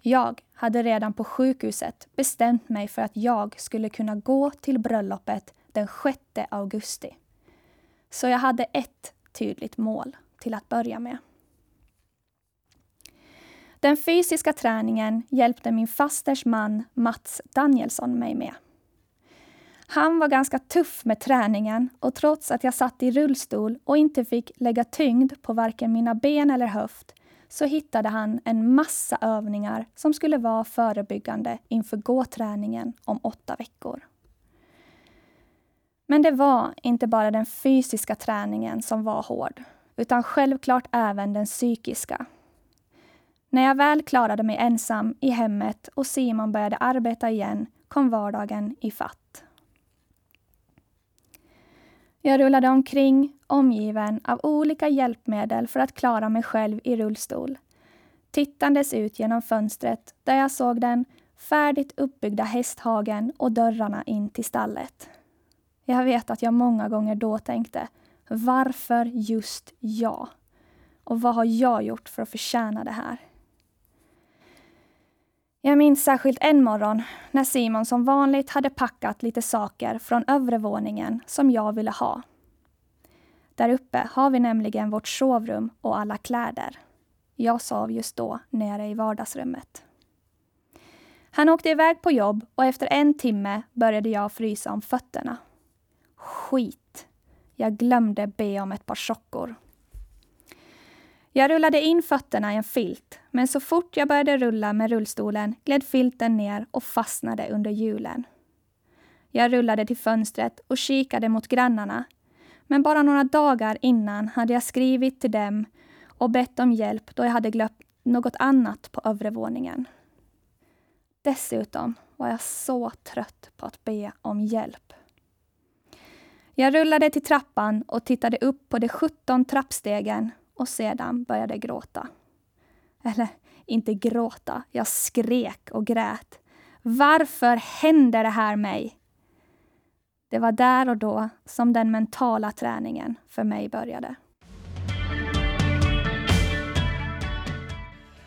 Jag 0.00 0.42
hade 0.52 0.82
redan 0.82 1.12
på 1.12 1.24
sjukhuset 1.24 2.08
bestämt 2.16 2.68
mig 2.68 2.88
för 2.88 3.02
att 3.02 3.16
jag 3.16 3.60
skulle 3.60 3.88
kunna 3.88 4.16
gå 4.16 4.50
till 4.50 4.78
bröllopet 4.78 5.54
den 5.72 5.88
6 6.02 6.18
augusti. 6.50 7.16
Så 8.10 8.26
jag 8.26 8.38
hade 8.38 8.64
ett 8.64 9.14
tydligt 9.32 9.76
mål 9.76 10.16
till 10.40 10.54
att 10.54 10.68
börja 10.68 10.98
med. 10.98 11.16
Den 13.80 13.96
fysiska 13.96 14.52
träningen 14.52 15.22
hjälpte 15.28 15.72
min 15.72 15.86
fasters 15.86 16.44
man 16.44 16.84
Mats 16.94 17.42
Danielsson 17.54 18.18
mig 18.18 18.34
med. 18.34 18.54
Han 19.86 20.18
var 20.18 20.28
ganska 20.28 20.58
tuff 20.58 21.04
med 21.04 21.20
träningen 21.20 21.88
och 22.00 22.14
trots 22.14 22.50
att 22.50 22.64
jag 22.64 22.74
satt 22.74 23.02
i 23.02 23.10
rullstol 23.10 23.78
och 23.84 23.96
inte 23.96 24.24
fick 24.24 24.50
lägga 24.56 24.84
tyngd 24.84 25.32
på 25.42 25.52
varken 25.52 25.92
mina 25.92 26.14
ben 26.14 26.50
eller 26.50 26.66
höft 26.66 27.14
så 27.48 27.64
hittade 27.64 28.08
han 28.08 28.40
en 28.44 28.74
massa 28.74 29.18
övningar 29.20 29.86
som 29.94 30.14
skulle 30.14 30.38
vara 30.38 30.64
förebyggande 30.64 31.58
inför 31.68 31.96
gåträningen 31.96 32.92
om 33.04 33.20
åtta 33.22 33.56
veckor. 33.58 34.06
Men 36.06 36.22
det 36.22 36.30
var 36.30 36.74
inte 36.82 37.06
bara 37.06 37.30
den 37.30 37.46
fysiska 37.46 38.14
träningen 38.14 38.82
som 38.82 39.04
var 39.04 39.22
hård, 39.22 39.62
utan 39.96 40.22
självklart 40.22 40.88
även 40.92 41.32
den 41.32 41.46
psykiska. 41.46 42.26
När 43.50 43.62
jag 43.62 43.74
väl 43.74 44.02
klarade 44.02 44.42
mig 44.42 44.56
ensam 44.56 45.14
i 45.20 45.30
hemmet 45.30 45.88
och 45.94 46.06
Simon 46.06 46.52
började 46.52 46.76
arbeta 46.76 47.30
igen 47.30 47.66
kom 47.88 48.10
vardagen 48.10 48.76
i 48.80 48.90
fatt. 48.90 49.44
Jag 52.22 52.40
rullade 52.40 52.68
omkring 52.68 53.32
omgiven 53.46 54.20
av 54.24 54.40
olika 54.42 54.88
hjälpmedel 54.88 55.68
för 55.68 55.80
att 55.80 55.94
klara 55.94 56.28
mig 56.28 56.42
själv 56.42 56.80
i 56.84 56.96
rullstol. 56.96 57.58
Tittandes 58.30 58.94
ut 58.94 59.18
genom 59.18 59.42
fönstret 59.42 60.14
där 60.24 60.36
jag 60.36 60.50
såg 60.50 60.80
den 60.80 61.04
färdigt 61.36 61.92
uppbyggda 61.96 62.44
hästhagen 62.44 63.32
och 63.36 63.52
dörrarna 63.52 64.02
in 64.02 64.30
till 64.30 64.44
stallet. 64.44 65.08
Jag 65.84 66.04
vet 66.04 66.30
att 66.30 66.42
jag 66.42 66.54
många 66.54 66.88
gånger 66.88 67.14
då 67.14 67.38
tänkte, 67.38 67.88
varför 68.28 69.04
just 69.04 69.72
jag? 69.78 70.28
Och 71.04 71.20
vad 71.20 71.34
har 71.34 71.44
jag 71.44 71.82
gjort 71.82 72.08
för 72.08 72.22
att 72.22 72.28
förtjäna 72.28 72.84
det 72.84 72.90
här? 72.90 73.18
Jag 75.66 75.78
minns 75.78 76.04
särskilt 76.04 76.38
en 76.40 76.64
morgon 76.64 77.02
när 77.30 77.44
Simon 77.44 77.86
som 77.86 78.04
vanligt 78.04 78.50
hade 78.50 78.70
packat 78.70 79.22
lite 79.22 79.42
saker 79.42 79.98
från 79.98 80.24
övre 80.26 80.58
våningen 80.58 81.20
som 81.26 81.50
jag 81.50 81.72
ville 81.72 81.90
ha. 81.90 82.22
Där 83.54 83.68
uppe 83.68 84.08
har 84.10 84.30
vi 84.30 84.40
nämligen 84.40 84.90
vårt 84.90 85.08
sovrum 85.08 85.70
och 85.80 85.98
alla 85.98 86.16
kläder. 86.16 86.78
Jag 87.36 87.60
sov 87.60 87.92
just 87.92 88.16
då 88.16 88.38
nere 88.50 88.86
i 88.86 88.94
vardagsrummet. 88.94 89.84
Han 91.30 91.48
åkte 91.48 91.70
iväg 91.70 92.02
på 92.02 92.10
jobb 92.10 92.46
och 92.54 92.64
efter 92.64 92.88
en 92.90 93.18
timme 93.18 93.62
började 93.72 94.08
jag 94.08 94.32
frysa 94.32 94.72
om 94.72 94.82
fötterna. 94.82 95.36
Skit! 96.16 97.06
Jag 97.54 97.76
glömde 97.76 98.26
be 98.26 98.60
om 98.60 98.72
ett 98.72 98.86
par 98.86 98.94
sockor. 98.94 99.54
Jag 101.38 101.50
rullade 101.50 101.80
in 101.80 102.02
fötterna 102.02 102.52
i 102.52 102.56
en 102.56 102.64
filt, 102.64 103.18
men 103.30 103.48
så 103.48 103.60
fort 103.60 103.96
jag 103.96 104.08
började 104.08 104.36
rulla 104.36 104.72
med 104.72 104.90
rullstolen 104.90 105.54
gled 105.64 105.84
filten 105.84 106.36
ner 106.36 106.66
och 106.70 106.82
fastnade 106.84 107.48
under 107.50 107.70
hjulen. 107.70 108.26
Jag 109.30 109.52
rullade 109.52 109.86
till 109.86 109.96
fönstret 109.96 110.60
och 110.66 110.78
kikade 110.78 111.28
mot 111.28 111.48
grannarna. 111.48 112.04
Men 112.66 112.82
bara 112.82 113.02
några 113.02 113.24
dagar 113.24 113.78
innan 113.80 114.28
hade 114.28 114.52
jag 114.52 114.62
skrivit 114.62 115.20
till 115.20 115.30
dem 115.30 115.64
och 116.08 116.30
bett 116.30 116.58
om 116.58 116.72
hjälp 116.72 117.16
då 117.16 117.24
jag 117.24 117.30
hade 117.30 117.50
glömt 117.50 117.80
något 118.02 118.36
annat 118.38 118.92
på 118.92 119.00
övre 119.04 119.30
våningen. 119.30 119.84
Dessutom 121.22 121.94
var 122.16 122.28
jag 122.28 122.40
så 122.40 122.90
trött 122.90 123.50
på 123.56 123.66
att 123.66 123.84
be 123.84 124.12
om 124.22 124.40
hjälp. 124.40 124.92
Jag 126.54 126.74
rullade 126.74 127.10
till 127.10 127.24
trappan 127.24 127.82
och 127.82 128.04
tittade 128.04 128.38
upp 128.40 128.68
på 128.68 128.78
de 128.78 128.88
17 128.88 129.44
trappstegen 129.44 130.30
och 130.56 130.68
sedan 130.68 131.24
började 131.24 131.58
gråta. 131.58 132.08
Eller 133.04 133.28
inte 133.66 133.94
gråta, 133.94 134.62
jag 134.70 134.86
skrek 134.86 135.70
och 135.70 135.86
grät. 135.86 136.38
Varför 136.82 137.56
händer 137.56 138.22
det 138.22 138.30
här 138.30 138.56
mig? 138.56 138.96
Det 140.30 140.38
var 140.38 140.52
där 140.52 140.88
och 140.88 140.96
då 140.96 141.28
som 141.44 141.72
den 141.72 141.90
mentala 141.90 142.52
träningen 142.52 143.14
för 143.28 143.44
mig 143.44 143.68
började. 143.68 144.14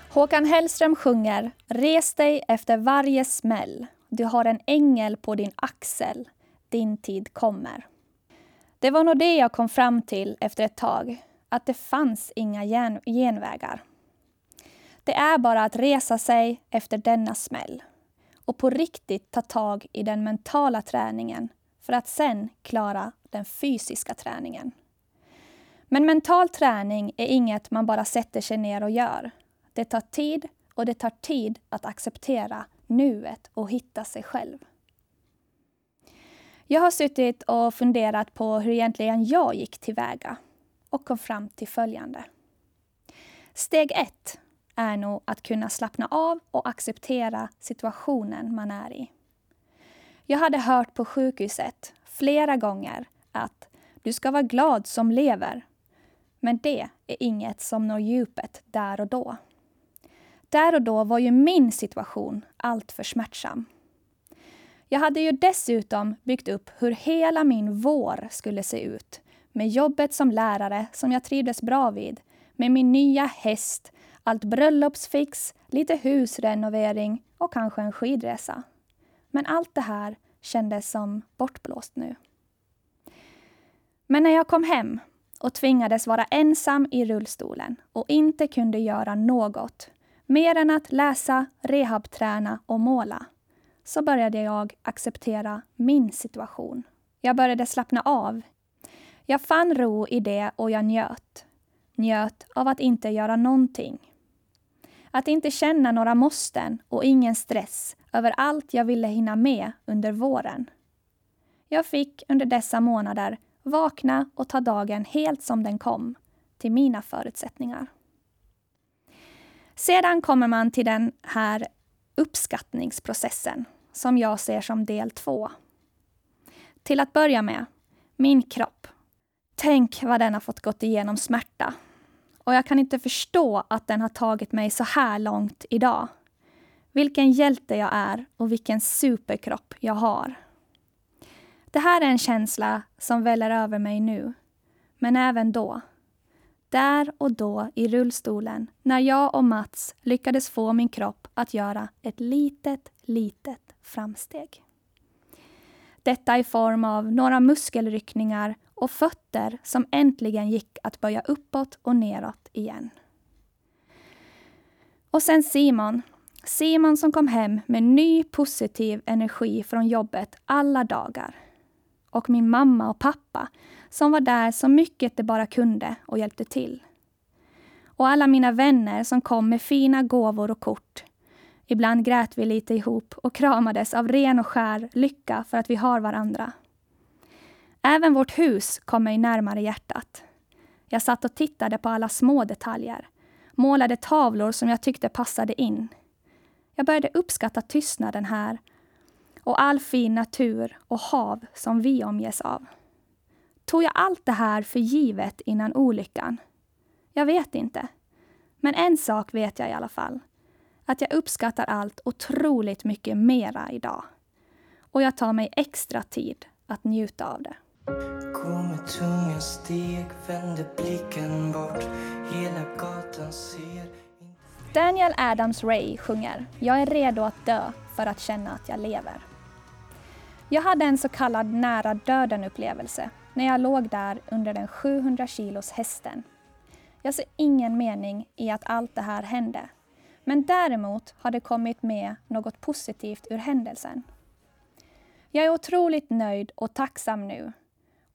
Håkan 0.09 0.45
Hellström 0.45 0.95
sjunger 0.95 1.51
Res 1.67 2.13
dig 2.13 2.43
efter 2.47 2.77
varje 2.77 3.25
smäll. 3.25 3.87
Du 4.09 4.23
har 4.23 4.45
en 4.45 4.59
ängel 4.67 5.17
på 5.17 5.35
din 5.35 5.51
axel. 5.55 6.29
Din 6.69 6.97
tid 6.97 7.33
kommer. 7.33 7.85
Det 8.79 8.91
var 8.91 9.03
nog 9.03 9.19
det 9.19 9.35
jag 9.35 9.51
kom 9.51 9.69
fram 9.69 10.01
till 10.01 10.37
efter 10.39 10.63
ett 10.63 10.75
tag, 10.75 11.23
att 11.49 11.65
det 11.65 11.73
fanns 11.73 12.31
inga 12.35 12.63
gen 12.63 12.99
genvägar. 13.05 13.83
Det 15.03 15.15
är 15.15 15.37
bara 15.37 15.63
att 15.63 15.75
resa 15.75 16.17
sig 16.17 16.61
efter 16.69 16.97
denna 16.97 17.35
smäll 17.35 17.83
och 18.45 18.57
på 18.57 18.69
riktigt 18.69 19.31
ta 19.31 19.41
tag 19.41 19.85
i 19.91 20.03
den 20.03 20.23
mentala 20.23 20.81
träningen 20.81 21.49
för 21.81 21.93
att 21.93 22.07
sen 22.07 22.49
klara 22.61 23.11
den 23.23 23.45
fysiska 23.45 24.13
träningen. 24.13 24.71
Men 25.87 26.05
mental 26.05 26.49
träning 26.49 27.11
är 27.17 27.25
inget 27.25 27.71
man 27.71 27.85
bara 27.85 28.05
sätter 28.05 28.41
sig 28.41 28.57
ner 28.57 28.83
och 28.83 28.91
gör. 28.91 29.31
Det 29.73 29.85
tar 29.85 30.01
tid 30.01 30.47
och 30.73 30.85
det 30.85 30.93
tar 30.93 31.11
tid 31.21 31.59
att 31.69 31.85
acceptera 31.85 32.65
nuet 32.87 33.49
och 33.53 33.71
hitta 33.71 34.03
sig 34.03 34.23
själv. 34.23 34.57
Jag 36.67 36.81
har 36.81 36.91
suttit 36.91 37.43
och 37.43 37.73
funderat 37.73 38.33
på 38.33 38.59
hur 38.59 38.71
egentligen 38.71 39.25
jag 39.25 39.55
gick 39.55 39.77
tillväga 39.77 40.37
och 40.89 41.05
kom 41.05 41.17
fram 41.17 41.49
till 41.49 41.67
följande. 41.67 42.23
Steg 43.53 43.91
ett 43.91 44.39
är 44.75 44.97
nog 44.97 45.21
att 45.25 45.43
kunna 45.43 45.69
slappna 45.69 46.07
av 46.11 46.39
och 46.51 46.69
acceptera 46.69 47.49
situationen 47.59 48.55
man 48.55 48.71
är 48.71 48.93
i. 48.93 49.11
Jag 50.25 50.39
hade 50.39 50.57
hört 50.57 50.93
på 50.93 51.05
sjukhuset 51.05 51.93
flera 52.03 52.57
gånger 52.57 53.05
att 53.31 53.67
du 54.01 54.13
ska 54.13 54.31
vara 54.31 54.43
glad 54.43 54.87
som 54.87 55.11
lever. 55.11 55.65
Men 56.39 56.57
det 56.57 56.89
är 57.07 57.17
inget 57.19 57.61
som 57.61 57.87
når 57.87 57.99
djupet 57.99 58.61
där 58.65 59.01
och 59.01 59.07
då. 59.07 59.37
Där 60.49 60.75
och 60.75 60.81
då 60.81 61.03
var 61.03 61.19
ju 61.19 61.31
min 61.31 61.71
situation 61.71 62.45
alltför 62.57 63.03
smärtsam. 63.03 63.65
Jag 64.87 64.99
hade 64.99 65.19
ju 65.19 65.31
dessutom 65.31 66.15
byggt 66.23 66.47
upp 66.47 66.69
hur 66.77 66.91
hela 66.91 67.43
min 67.43 67.81
vår 67.81 68.27
skulle 68.31 68.63
se 68.63 68.81
ut 68.81 69.21
med 69.51 69.67
jobbet 69.67 70.13
som 70.13 70.31
lärare 70.31 70.85
som 70.93 71.11
jag 71.11 71.23
trivdes 71.23 71.61
bra 71.61 71.91
vid, 71.91 72.21
med 72.53 72.71
min 72.71 72.91
nya 72.91 73.25
häst, 73.25 73.91
allt 74.23 74.43
bröllopsfix, 74.43 75.53
lite 75.67 75.95
husrenovering 75.95 77.23
och 77.37 77.53
kanske 77.53 77.81
en 77.81 77.91
skidresa. 77.91 78.63
Men 79.31 79.45
allt 79.45 79.75
det 79.75 79.81
här 79.81 80.15
kändes 80.41 80.91
som 80.91 81.21
bortblåst 81.37 81.95
nu. 81.95 82.15
Men 84.07 84.23
när 84.23 84.29
jag 84.29 84.47
kom 84.47 84.63
hem 84.63 84.99
och 85.39 85.53
tvingades 85.53 86.07
vara 86.07 86.23
ensam 86.23 86.87
i 86.91 87.05
rullstolen 87.05 87.75
och 87.93 88.05
inte 88.07 88.47
kunde 88.47 88.79
göra 88.79 89.15
något 89.15 89.89
mer 90.25 90.55
än 90.55 90.69
att 90.69 90.91
läsa, 90.91 91.45
rehabträna 91.61 92.59
och 92.65 92.79
måla 92.79 93.25
så 93.83 94.01
började 94.01 94.41
jag 94.41 94.73
acceptera 94.81 95.61
min 95.75 96.11
situation. 96.11 96.83
Jag 97.21 97.35
började 97.35 97.65
slappna 97.65 98.01
av. 98.01 98.41
Jag 99.31 99.41
fann 99.41 99.75
ro 99.75 100.07
i 100.07 100.19
det 100.19 100.51
och 100.55 100.71
jag 100.71 100.85
njöt. 100.85 101.45
Njöt 101.95 102.45
av 102.55 102.67
att 102.67 102.79
inte 102.79 103.09
göra 103.09 103.35
någonting. 103.35 104.13
Att 105.11 105.27
inte 105.27 105.51
känna 105.51 105.91
några 105.91 106.15
måsten 106.15 106.81
och 106.87 107.03
ingen 107.03 107.35
stress 107.35 107.95
över 108.13 108.33
allt 108.37 108.73
jag 108.73 108.85
ville 108.85 109.07
hinna 109.07 109.35
med 109.35 109.71
under 109.85 110.11
våren. 110.11 110.69
Jag 111.67 111.85
fick 111.85 112.23
under 112.29 112.45
dessa 112.45 112.79
månader 112.81 113.37
vakna 113.63 114.29
och 114.35 114.49
ta 114.49 114.61
dagen 114.61 115.05
helt 115.05 115.43
som 115.43 115.63
den 115.63 115.79
kom, 115.79 116.15
till 116.57 116.71
mina 116.71 117.01
förutsättningar. 117.01 117.87
Sedan 119.75 120.21
kommer 120.21 120.47
man 120.47 120.71
till 120.71 120.85
den 120.85 121.11
här 121.21 121.67
uppskattningsprocessen 122.15 123.65
som 123.93 124.17
jag 124.17 124.39
ser 124.39 124.61
som 124.61 124.85
del 124.85 125.11
två. 125.11 125.49
Till 126.83 126.99
att 126.99 127.13
börja 127.13 127.41
med, 127.41 127.65
min 128.15 128.41
kropp. 128.41 128.87
Tänk 129.61 130.03
vad 130.03 130.19
den 130.19 130.33
har 130.33 130.41
fått 130.41 130.59
gått 130.59 130.83
igenom 130.83 131.17
smärta. 131.17 131.73
Och 132.37 132.53
jag 132.53 132.65
kan 132.65 132.79
inte 132.79 132.99
förstå 132.99 133.63
att 133.67 133.87
den 133.87 134.01
har 134.01 134.09
tagit 134.09 134.51
mig 134.51 134.69
så 134.69 134.83
här 134.83 135.19
långt 135.19 135.65
idag. 135.69 136.07
Vilken 136.91 137.31
hjälte 137.31 137.75
jag 137.75 137.89
är 137.93 138.25
och 138.37 138.51
vilken 138.51 138.81
superkropp 138.81 139.73
jag 139.79 139.93
har. 139.93 140.33
Det 141.65 141.79
här 141.79 142.01
är 142.01 142.05
en 142.05 142.17
känsla 142.17 142.81
som 142.97 143.23
väller 143.23 143.51
över 143.51 143.79
mig 143.79 143.99
nu, 143.99 144.33
men 144.99 145.15
även 145.15 145.51
då. 145.51 145.81
Där 146.69 147.11
och 147.17 147.31
då 147.31 147.71
i 147.75 147.87
rullstolen 147.87 148.67
när 148.81 148.99
jag 148.99 149.35
och 149.35 149.43
Mats 149.43 149.95
lyckades 150.01 150.49
få 150.49 150.73
min 150.73 150.89
kropp 150.89 151.27
att 151.33 151.53
göra 151.53 151.87
ett 152.01 152.19
litet, 152.19 152.91
litet 153.01 153.75
framsteg. 153.81 154.63
Detta 156.03 156.37
i 156.37 156.43
form 156.43 156.83
av 156.83 157.11
några 157.11 157.39
muskelryckningar 157.39 158.55
och 158.79 158.91
fötter 158.91 159.57
som 159.63 159.85
äntligen 159.91 160.49
gick 160.49 160.77
att 160.83 161.01
böja 161.01 161.21
uppåt 161.21 161.79
och 161.81 161.95
neråt 161.95 162.49
igen. 162.53 162.89
Och 165.11 165.21
sen 165.21 165.43
Simon. 165.43 166.01
Simon 166.43 166.97
som 166.97 167.11
kom 167.11 167.27
hem 167.27 167.61
med 167.65 167.83
ny 167.83 168.23
positiv 168.23 169.01
energi 169.05 169.63
från 169.63 169.87
jobbet 169.87 170.35
alla 170.45 170.83
dagar. 170.83 171.35
Och 172.09 172.29
min 172.29 172.49
mamma 172.49 172.89
och 172.89 172.99
pappa 172.99 173.47
som 173.89 174.11
var 174.11 174.21
där 174.21 174.51
så 174.51 174.67
mycket 174.67 175.17
de 175.17 175.23
bara 175.23 175.45
kunde 175.45 175.95
och 176.05 176.17
hjälpte 176.17 176.45
till. 176.45 176.83
Och 177.85 178.07
alla 178.07 178.27
mina 178.27 178.51
vänner 178.51 179.03
som 179.03 179.21
kom 179.21 179.49
med 179.49 179.61
fina 179.61 180.03
gåvor 180.03 180.51
och 180.51 180.59
kort 180.59 181.03
Ibland 181.71 182.05
grät 182.05 182.37
vi 182.37 182.45
lite 182.45 182.73
ihop 182.73 183.13
och 183.17 183.35
kramades 183.35 183.93
av 183.93 184.07
ren 184.07 184.39
och 184.39 184.47
skär 184.47 184.89
lycka 184.93 185.45
för 185.49 185.57
att 185.57 185.69
vi 185.69 185.75
har 185.75 185.99
varandra. 185.99 186.51
Även 187.81 188.13
vårt 188.13 188.37
hus 188.37 188.79
kom 188.85 189.03
mig 189.03 189.17
närmare 189.17 189.61
hjärtat. 189.61 190.23
Jag 190.87 191.01
satt 191.01 191.25
och 191.25 191.35
tittade 191.35 191.77
på 191.77 191.89
alla 191.89 192.09
små 192.09 192.45
detaljer. 192.45 193.07
Målade 193.51 193.97
tavlor 193.97 194.51
som 194.51 194.69
jag 194.69 194.81
tyckte 194.81 195.09
passade 195.09 195.61
in. 195.61 195.87
Jag 196.75 196.85
började 196.85 197.09
uppskatta 197.13 197.61
tystnaden 197.61 198.25
här 198.25 198.57
och 199.43 199.61
all 199.61 199.79
fin 199.79 200.15
natur 200.15 200.77
och 200.87 200.99
hav 200.99 201.45
som 201.53 201.81
vi 201.81 202.03
omges 202.03 202.41
av. 202.41 202.65
Tog 203.65 203.83
jag 203.83 203.91
allt 203.95 204.25
det 204.25 204.31
här 204.31 204.61
för 204.61 204.79
givet 204.79 205.41
innan 205.41 205.75
olyckan? 205.75 206.37
Jag 207.13 207.25
vet 207.25 207.55
inte. 207.55 207.87
Men 208.59 208.75
en 208.75 208.97
sak 208.97 209.33
vet 209.33 209.59
jag 209.59 209.69
i 209.69 209.73
alla 209.73 209.89
fall 209.89 210.19
att 210.85 211.01
jag 211.01 211.13
uppskattar 211.13 211.65
allt 211.65 212.01
otroligt 212.05 212.83
mycket 212.83 213.17
mera 213.17 213.71
idag. 213.71 214.03
Och 214.79 215.01
jag 215.01 215.17
tar 215.17 215.33
mig 215.33 215.49
extra 215.51 216.03
tid 216.03 216.45
att 216.67 216.83
njuta 216.83 217.25
av 217.33 217.41
det. 217.41 217.55
Gå 218.33 218.61
med 218.61 218.87
tunga 218.87 219.39
steg, 219.39 220.05
vänder 220.27 220.65
blicken 220.77 221.51
bort 221.51 221.83
Hela 222.33 222.63
gatan 222.77 223.31
ser 223.31 223.85
Daniel 224.73 225.13
Adams-Ray 225.17 225.97
sjunger 225.97 226.45
Jag 226.59 226.81
är 226.81 226.85
redo 226.85 227.21
att 227.21 227.45
dö 227.45 227.71
för 227.95 228.05
att 228.05 228.19
känna 228.19 228.51
att 228.51 228.69
jag 228.69 228.79
lever. 228.79 229.21
Jag 230.49 230.61
hade 230.61 230.85
en 230.85 230.97
så 230.97 231.09
kallad 231.09 231.45
nära 231.45 231.93
döden-upplevelse 231.93 233.09
när 233.33 233.45
jag 233.45 233.61
låg 233.61 233.89
där 233.89 234.21
under 234.31 234.53
den 234.53 234.67
700 234.67 235.27
kilos 235.27 235.71
hästen. 235.71 236.23
Jag 237.01 237.13
ser 237.13 237.25
ingen 237.35 237.77
mening 237.77 238.25
i 238.35 238.49
att 238.49 238.61
allt 238.65 238.95
det 238.95 239.01
här 239.01 239.23
hände 239.23 239.69
men 240.29 240.43
däremot 240.43 241.13
har 241.19 241.31
det 241.31 241.39
kommit 241.39 241.83
med 241.83 242.15
något 242.27 242.61
positivt 242.61 243.27
ur 243.29 243.37
händelsen. 243.37 244.03
Jag 245.31 245.45
är 245.45 245.49
otroligt 245.49 246.09
nöjd 246.09 246.51
och 246.55 246.73
tacksam 246.73 247.27
nu 247.27 247.51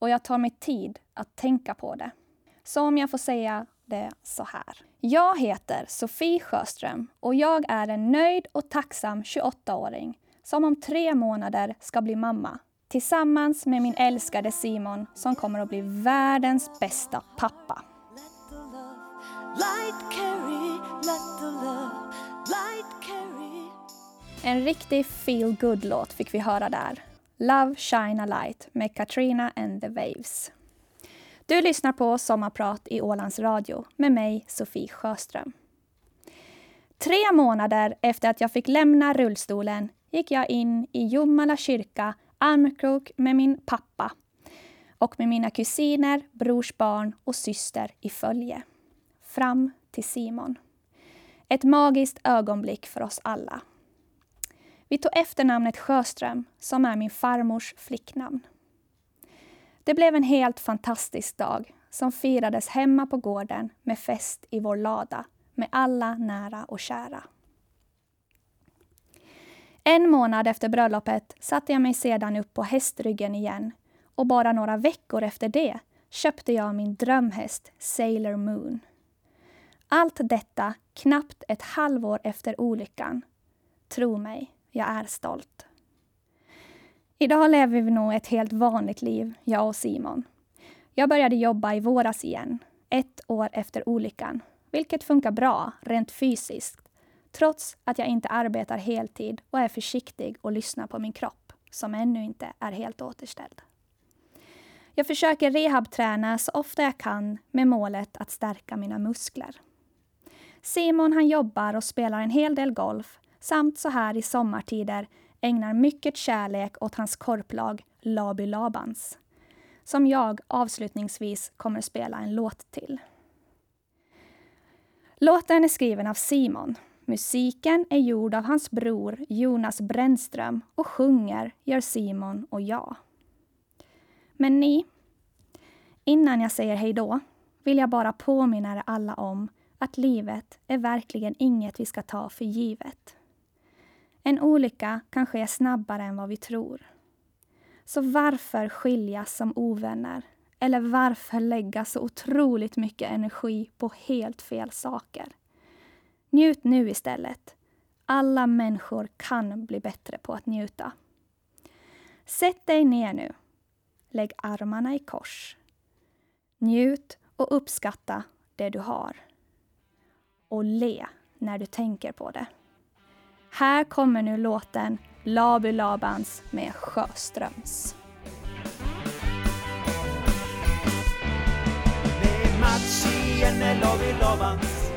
och 0.04 0.10
jag 0.10 0.22
tar 0.22 0.38
mig 0.38 0.50
tid 0.50 0.98
att 1.14 1.36
tänka 1.36 1.74
på 1.74 1.94
det. 1.94 2.10
Så 2.64 2.82
om 2.82 2.98
jag 2.98 3.10
får 3.10 3.18
säga 3.18 3.66
det 3.84 4.10
så 4.22 4.44
här. 4.44 4.74
Jag 5.00 5.40
heter 5.40 5.84
Sofie 5.88 6.40
Sjöström 6.40 7.06
och 7.20 7.34
jag 7.34 7.64
är 7.68 7.88
en 7.88 8.12
nöjd 8.12 8.46
och 8.52 8.70
tacksam 8.70 9.22
28-åring 9.22 10.18
som 10.42 10.64
om 10.64 10.80
tre 10.80 11.14
månader 11.14 11.74
ska 11.80 12.00
bli 12.00 12.16
mamma 12.16 12.58
tillsammans 12.88 13.66
med 13.66 13.82
min 13.82 13.94
älskade 13.94 14.52
Simon 14.52 15.06
som 15.14 15.34
kommer 15.34 15.58
att 15.58 15.68
bli 15.68 15.80
världens 15.80 16.80
bästa 16.80 17.22
pappa. 17.36 17.82
En 24.42 24.64
riktig 24.64 25.06
feel 25.06 25.56
good 25.60 25.84
låt 25.84 26.12
fick 26.12 26.34
vi 26.34 26.38
höra 26.38 26.68
där. 26.68 27.13
Love 27.38 27.74
Shine 27.76 28.22
a 28.22 28.26
Light 28.26 28.68
med 28.72 28.94
Katrina 28.94 29.52
and 29.56 29.80
the 29.80 29.88
Waves. 29.88 30.52
Du 31.46 31.60
lyssnar 31.60 31.92
på 31.92 32.18
Sommarprat 32.18 32.88
i 32.90 33.00
Ålands 33.00 33.38
Radio 33.38 33.84
med 33.96 34.12
mig, 34.12 34.44
Sofie 34.48 34.88
Sjöström. 34.88 35.52
Tre 36.98 37.32
månader 37.32 37.94
efter 38.00 38.30
att 38.30 38.40
jag 38.40 38.52
fick 38.52 38.68
lämna 38.68 39.12
rullstolen 39.12 39.88
gick 40.10 40.30
jag 40.30 40.50
in 40.50 40.86
i 40.92 41.06
Jomala 41.06 41.56
kyrka 41.56 42.14
armkrok 42.38 43.10
med 43.16 43.36
min 43.36 43.60
pappa 43.66 44.12
och 44.98 45.14
med 45.18 45.28
mina 45.28 45.50
kusiner, 45.50 46.22
brors 46.32 46.76
barn 46.76 47.14
och 47.24 47.34
syster 47.34 47.90
i 48.00 48.10
följe. 48.10 48.62
Fram 49.22 49.70
till 49.90 50.04
Simon. 50.04 50.58
Ett 51.48 51.64
magiskt 51.64 52.18
ögonblick 52.24 52.86
för 52.86 53.02
oss 53.02 53.20
alla. 53.24 53.60
Vi 54.88 54.98
tog 54.98 55.12
efternamnet 55.16 55.76
Sjöström, 55.76 56.44
som 56.58 56.84
är 56.84 56.96
min 56.96 57.10
farmors 57.10 57.74
flicknamn. 57.76 58.46
Det 59.84 59.94
blev 59.94 60.14
en 60.14 60.22
helt 60.22 60.60
fantastisk 60.60 61.36
dag 61.36 61.74
som 61.90 62.12
firades 62.12 62.68
hemma 62.68 63.06
på 63.06 63.16
gården 63.16 63.68
med 63.82 63.98
fest 63.98 64.46
i 64.50 64.60
vår 64.60 64.76
lada 64.76 65.24
med 65.54 65.68
alla 65.72 66.14
nära 66.14 66.64
och 66.64 66.80
kära. 66.80 67.24
En 69.84 70.10
månad 70.10 70.46
efter 70.46 70.68
bröllopet 70.68 71.34
satte 71.40 71.72
jag 71.72 71.82
mig 71.82 71.94
sedan 71.94 72.36
upp 72.36 72.54
på 72.54 72.62
hästryggen 72.62 73.34
igen 73.34 73.72
och 74.14 74.26
bara 74.26 74.52
några 74.52 74.76
veckor 74.76 75.22
efter 75.22 75.48
det 75.48 75.78
köpte 76.10 76.52
jag 76.52 76.74
min 76.74 76.94
drömhäst 76.94 77.72
Sailor 77.78 78.36
Moon. 78.36 78.80
Allt 79.88 80.20
detta 80.22 80.74
knappt 80.94 81.44
ett 81.48 81.62
halvår 81.62 82.20
efter 82.24 82.60
olyckan. 82.60 83.22
Tro 83.88 84.16
mig, 84.16 84.53
jag 84.76 84.88
är 84.88 85.04
stolt. 85.04 85.66
Idag 87.18 87.50
lever 87.50 87.80
vi 87.80 87.90
nog 87.90 88.14
ett 88.14 88.26
helt 88.26 88.52
vanligt 88.52 89.02
liv, 89.02 89.34
jag 89.44 89.66
och 89.66 89.76
Simon. 89.76 90.22
Jag 90.94 91.08
började 91.08 91.36
jobba 91.36 91.74
i 91.74 91.80
våras 91.80 92.24
igen, 92.24 92.58
ett 92.90 93.20
år 93.26 93.48
efter 93.52 93.88
olyckan, 93.88 94.42
vilket 94.70 95.04
funkar 95.04 95.30
bra 95.30 95.72
rent 95.80 96.10
fysiskt, 96.10 96.88
trots 97.32 97.76
att 97.84 97.98
jag 97.98 98.08
inte 98.08 98.28
arbetar 98.28 98.78
heltid 98.78 99.40
och 99.50 99.58
är 99.58 99.68
försiktig 99.68 100.36
och 100.40 100.52
lyssnar 100.52 100.86
på 100.86 100.98
min 100.98 101.12
kropp, 101.12 101.52
som 101.70 101.94
ännu 101.94 102.24
inte 102.24 102.52
är 102.58 102.72
helt 102.72 103.02
återställd. 103.02 103.62
Jag 104.94 105.06
försöker 105.06 105.50
rehabträna 105.50 106.38
så 106.38 106.50
ofta 106.54 106.82
jag 106.82 106.98
kan 106.98 107.38
med 107.50 107.68
målet 107.68 108.16
att 108.16 108.30
stärka 108.30 108.76
mina 108.76 108.98
muskler. 108.98 109.60
Simon 110.62 111.12
han 111.12 111.28
jobbar 111.28 111.76
och 111.76 111.84
spelar 111.84 112.20
en 112.20 112.30
hel 112.30 112.54
del 112.54 112.72
golf 112.72 113.20
samt 113.44 113.78
så 113.78 113.88
här 113.88 114.16
i 114.16 114.22
sommartider 114.22 115.08
ägnar 115.40 115.74
mycket 115.74 116.16
kärlek 116.16 116.82
åt 116.82 116.94
hans 116.94 117.16
korplag 117.16 117.84
Laby 118.00 118.46
Labans 118.46 119.18
som 119.84 120.06
jag 120.06 120.40
avslutningsvis 120.48 121.52
kommer 121.56 121.80
spela 121.80 122.18
en 122.18 122.34
låt 122.34 122.70
till. 122.70 122.98
Låten 125.16 125.64
är 125.64 125.68
skriven 125.68 126.06
av 126.06 126.14
Simon. 126.14 126.74
Musiken 127.04 127.86
är 127.90 127.98
gjord 127.98 128.34
av 128.34 128.44
hans 128.44 128.70
bror 128.70 129.18
Jonas 129.28 129.80
Brännström 129.80 130.60
och 130.74 130.86
sjunger 130.86 131.54
gör 131.64 131.80
Simon 131.80 132.46
och 132.50 132.60
jag. 132.60 132.96
Men 134.32 134.60
ni, 134.60 134.84
innan 136.04 136.40
jag 136.40 136.52
säger 136.52 136.76
hej 136.76 136.92
då 136.92 137.20
vill 137.62 137.78
jag 137.78 137.88
bara 137.88 138.12
påminna 138.12 138.76
er 138.76 138.82
alla 138.86 139.14
om 139.14 139.48
att 139.78 139.96
livet 139.96 140.58
är 140.66 140.78
verkligen 140.78 141.34
inget 141.38 141.80
vi 141.80 141.86
ska 141.86 142.02
ta 142.02 142.28
för 142.28 142.44
givet. 142.44 143.16
En 144.26 144.40
olycka 144.40 145.00
kan 145.10 145.26
ske 145.26 145.46
snabbare 145.46 146.02
än 146.02 146.16
vad 146.16 146.28
vi 146.28 146.36
tror. 146.36 146.86
Så 147.84 148.00
varför 148.00 148.68
skiljas 148.68 149.36
som 149.36 149.52
ovänner? 149.56 150.22
Eller 150.58 150.80
varför 150.80 151.40
lägga 151.40 151.84
så 151.84 152.00
otroligt 152.00 152.76
mycket 152.76 153.10
energi 153.10 153.70
på 153.78 153.90
helt 153.96 154.42
fel 154.42 154.70
saker? 154.70 155.36
Njut 156.30 156.64
nu 156.64 156.90
istället. 156.90 157.56
Alla 158.06 158.46
människor 158.46 159.08
kan 159.16 159.66
bli 159.66 159.80
bättre 159.80 160.18
på 160.18 160.32
att 160.32 160.46
njuta. 160.46 160.92
Sätt 162.24 162.66
dig 162.66 162.84
ner 162.84 163.12
nu. 163.12 163.32
Lägg 164.10 164.32
armarna 164.36 164.94
i 164.94 164.98
kors. 164.98 165.56
Njut 166.58 167.18
och 167.36 167.56
uppskatta 167.56 168.22
det 168.56 168.70
du 168.70 168.78
har. 168.78 169.16
Och 170.48 170.64
le 170.64 171.06
när 171.38 171.58
du 171.58 171.66
tänker 171.66 172.12
på 172.12 172.30
det. 172.30 172.46
Här 173.56 173.84
kommer 173.84 174.22
nu 174.22 174.36
låten 174.36 174.98
Laby 175.22 175.72
Labans 175.72 176.42
med 176.50 176.72
Sjöströms. 176.74 177.96
Det 182.22 182.48
är 182.48 182.60
match 182.60 183.06
igen 183.06 183.58
med 183.58 183.80
Laby 183.80 184.12
Labans. 184.20 184.90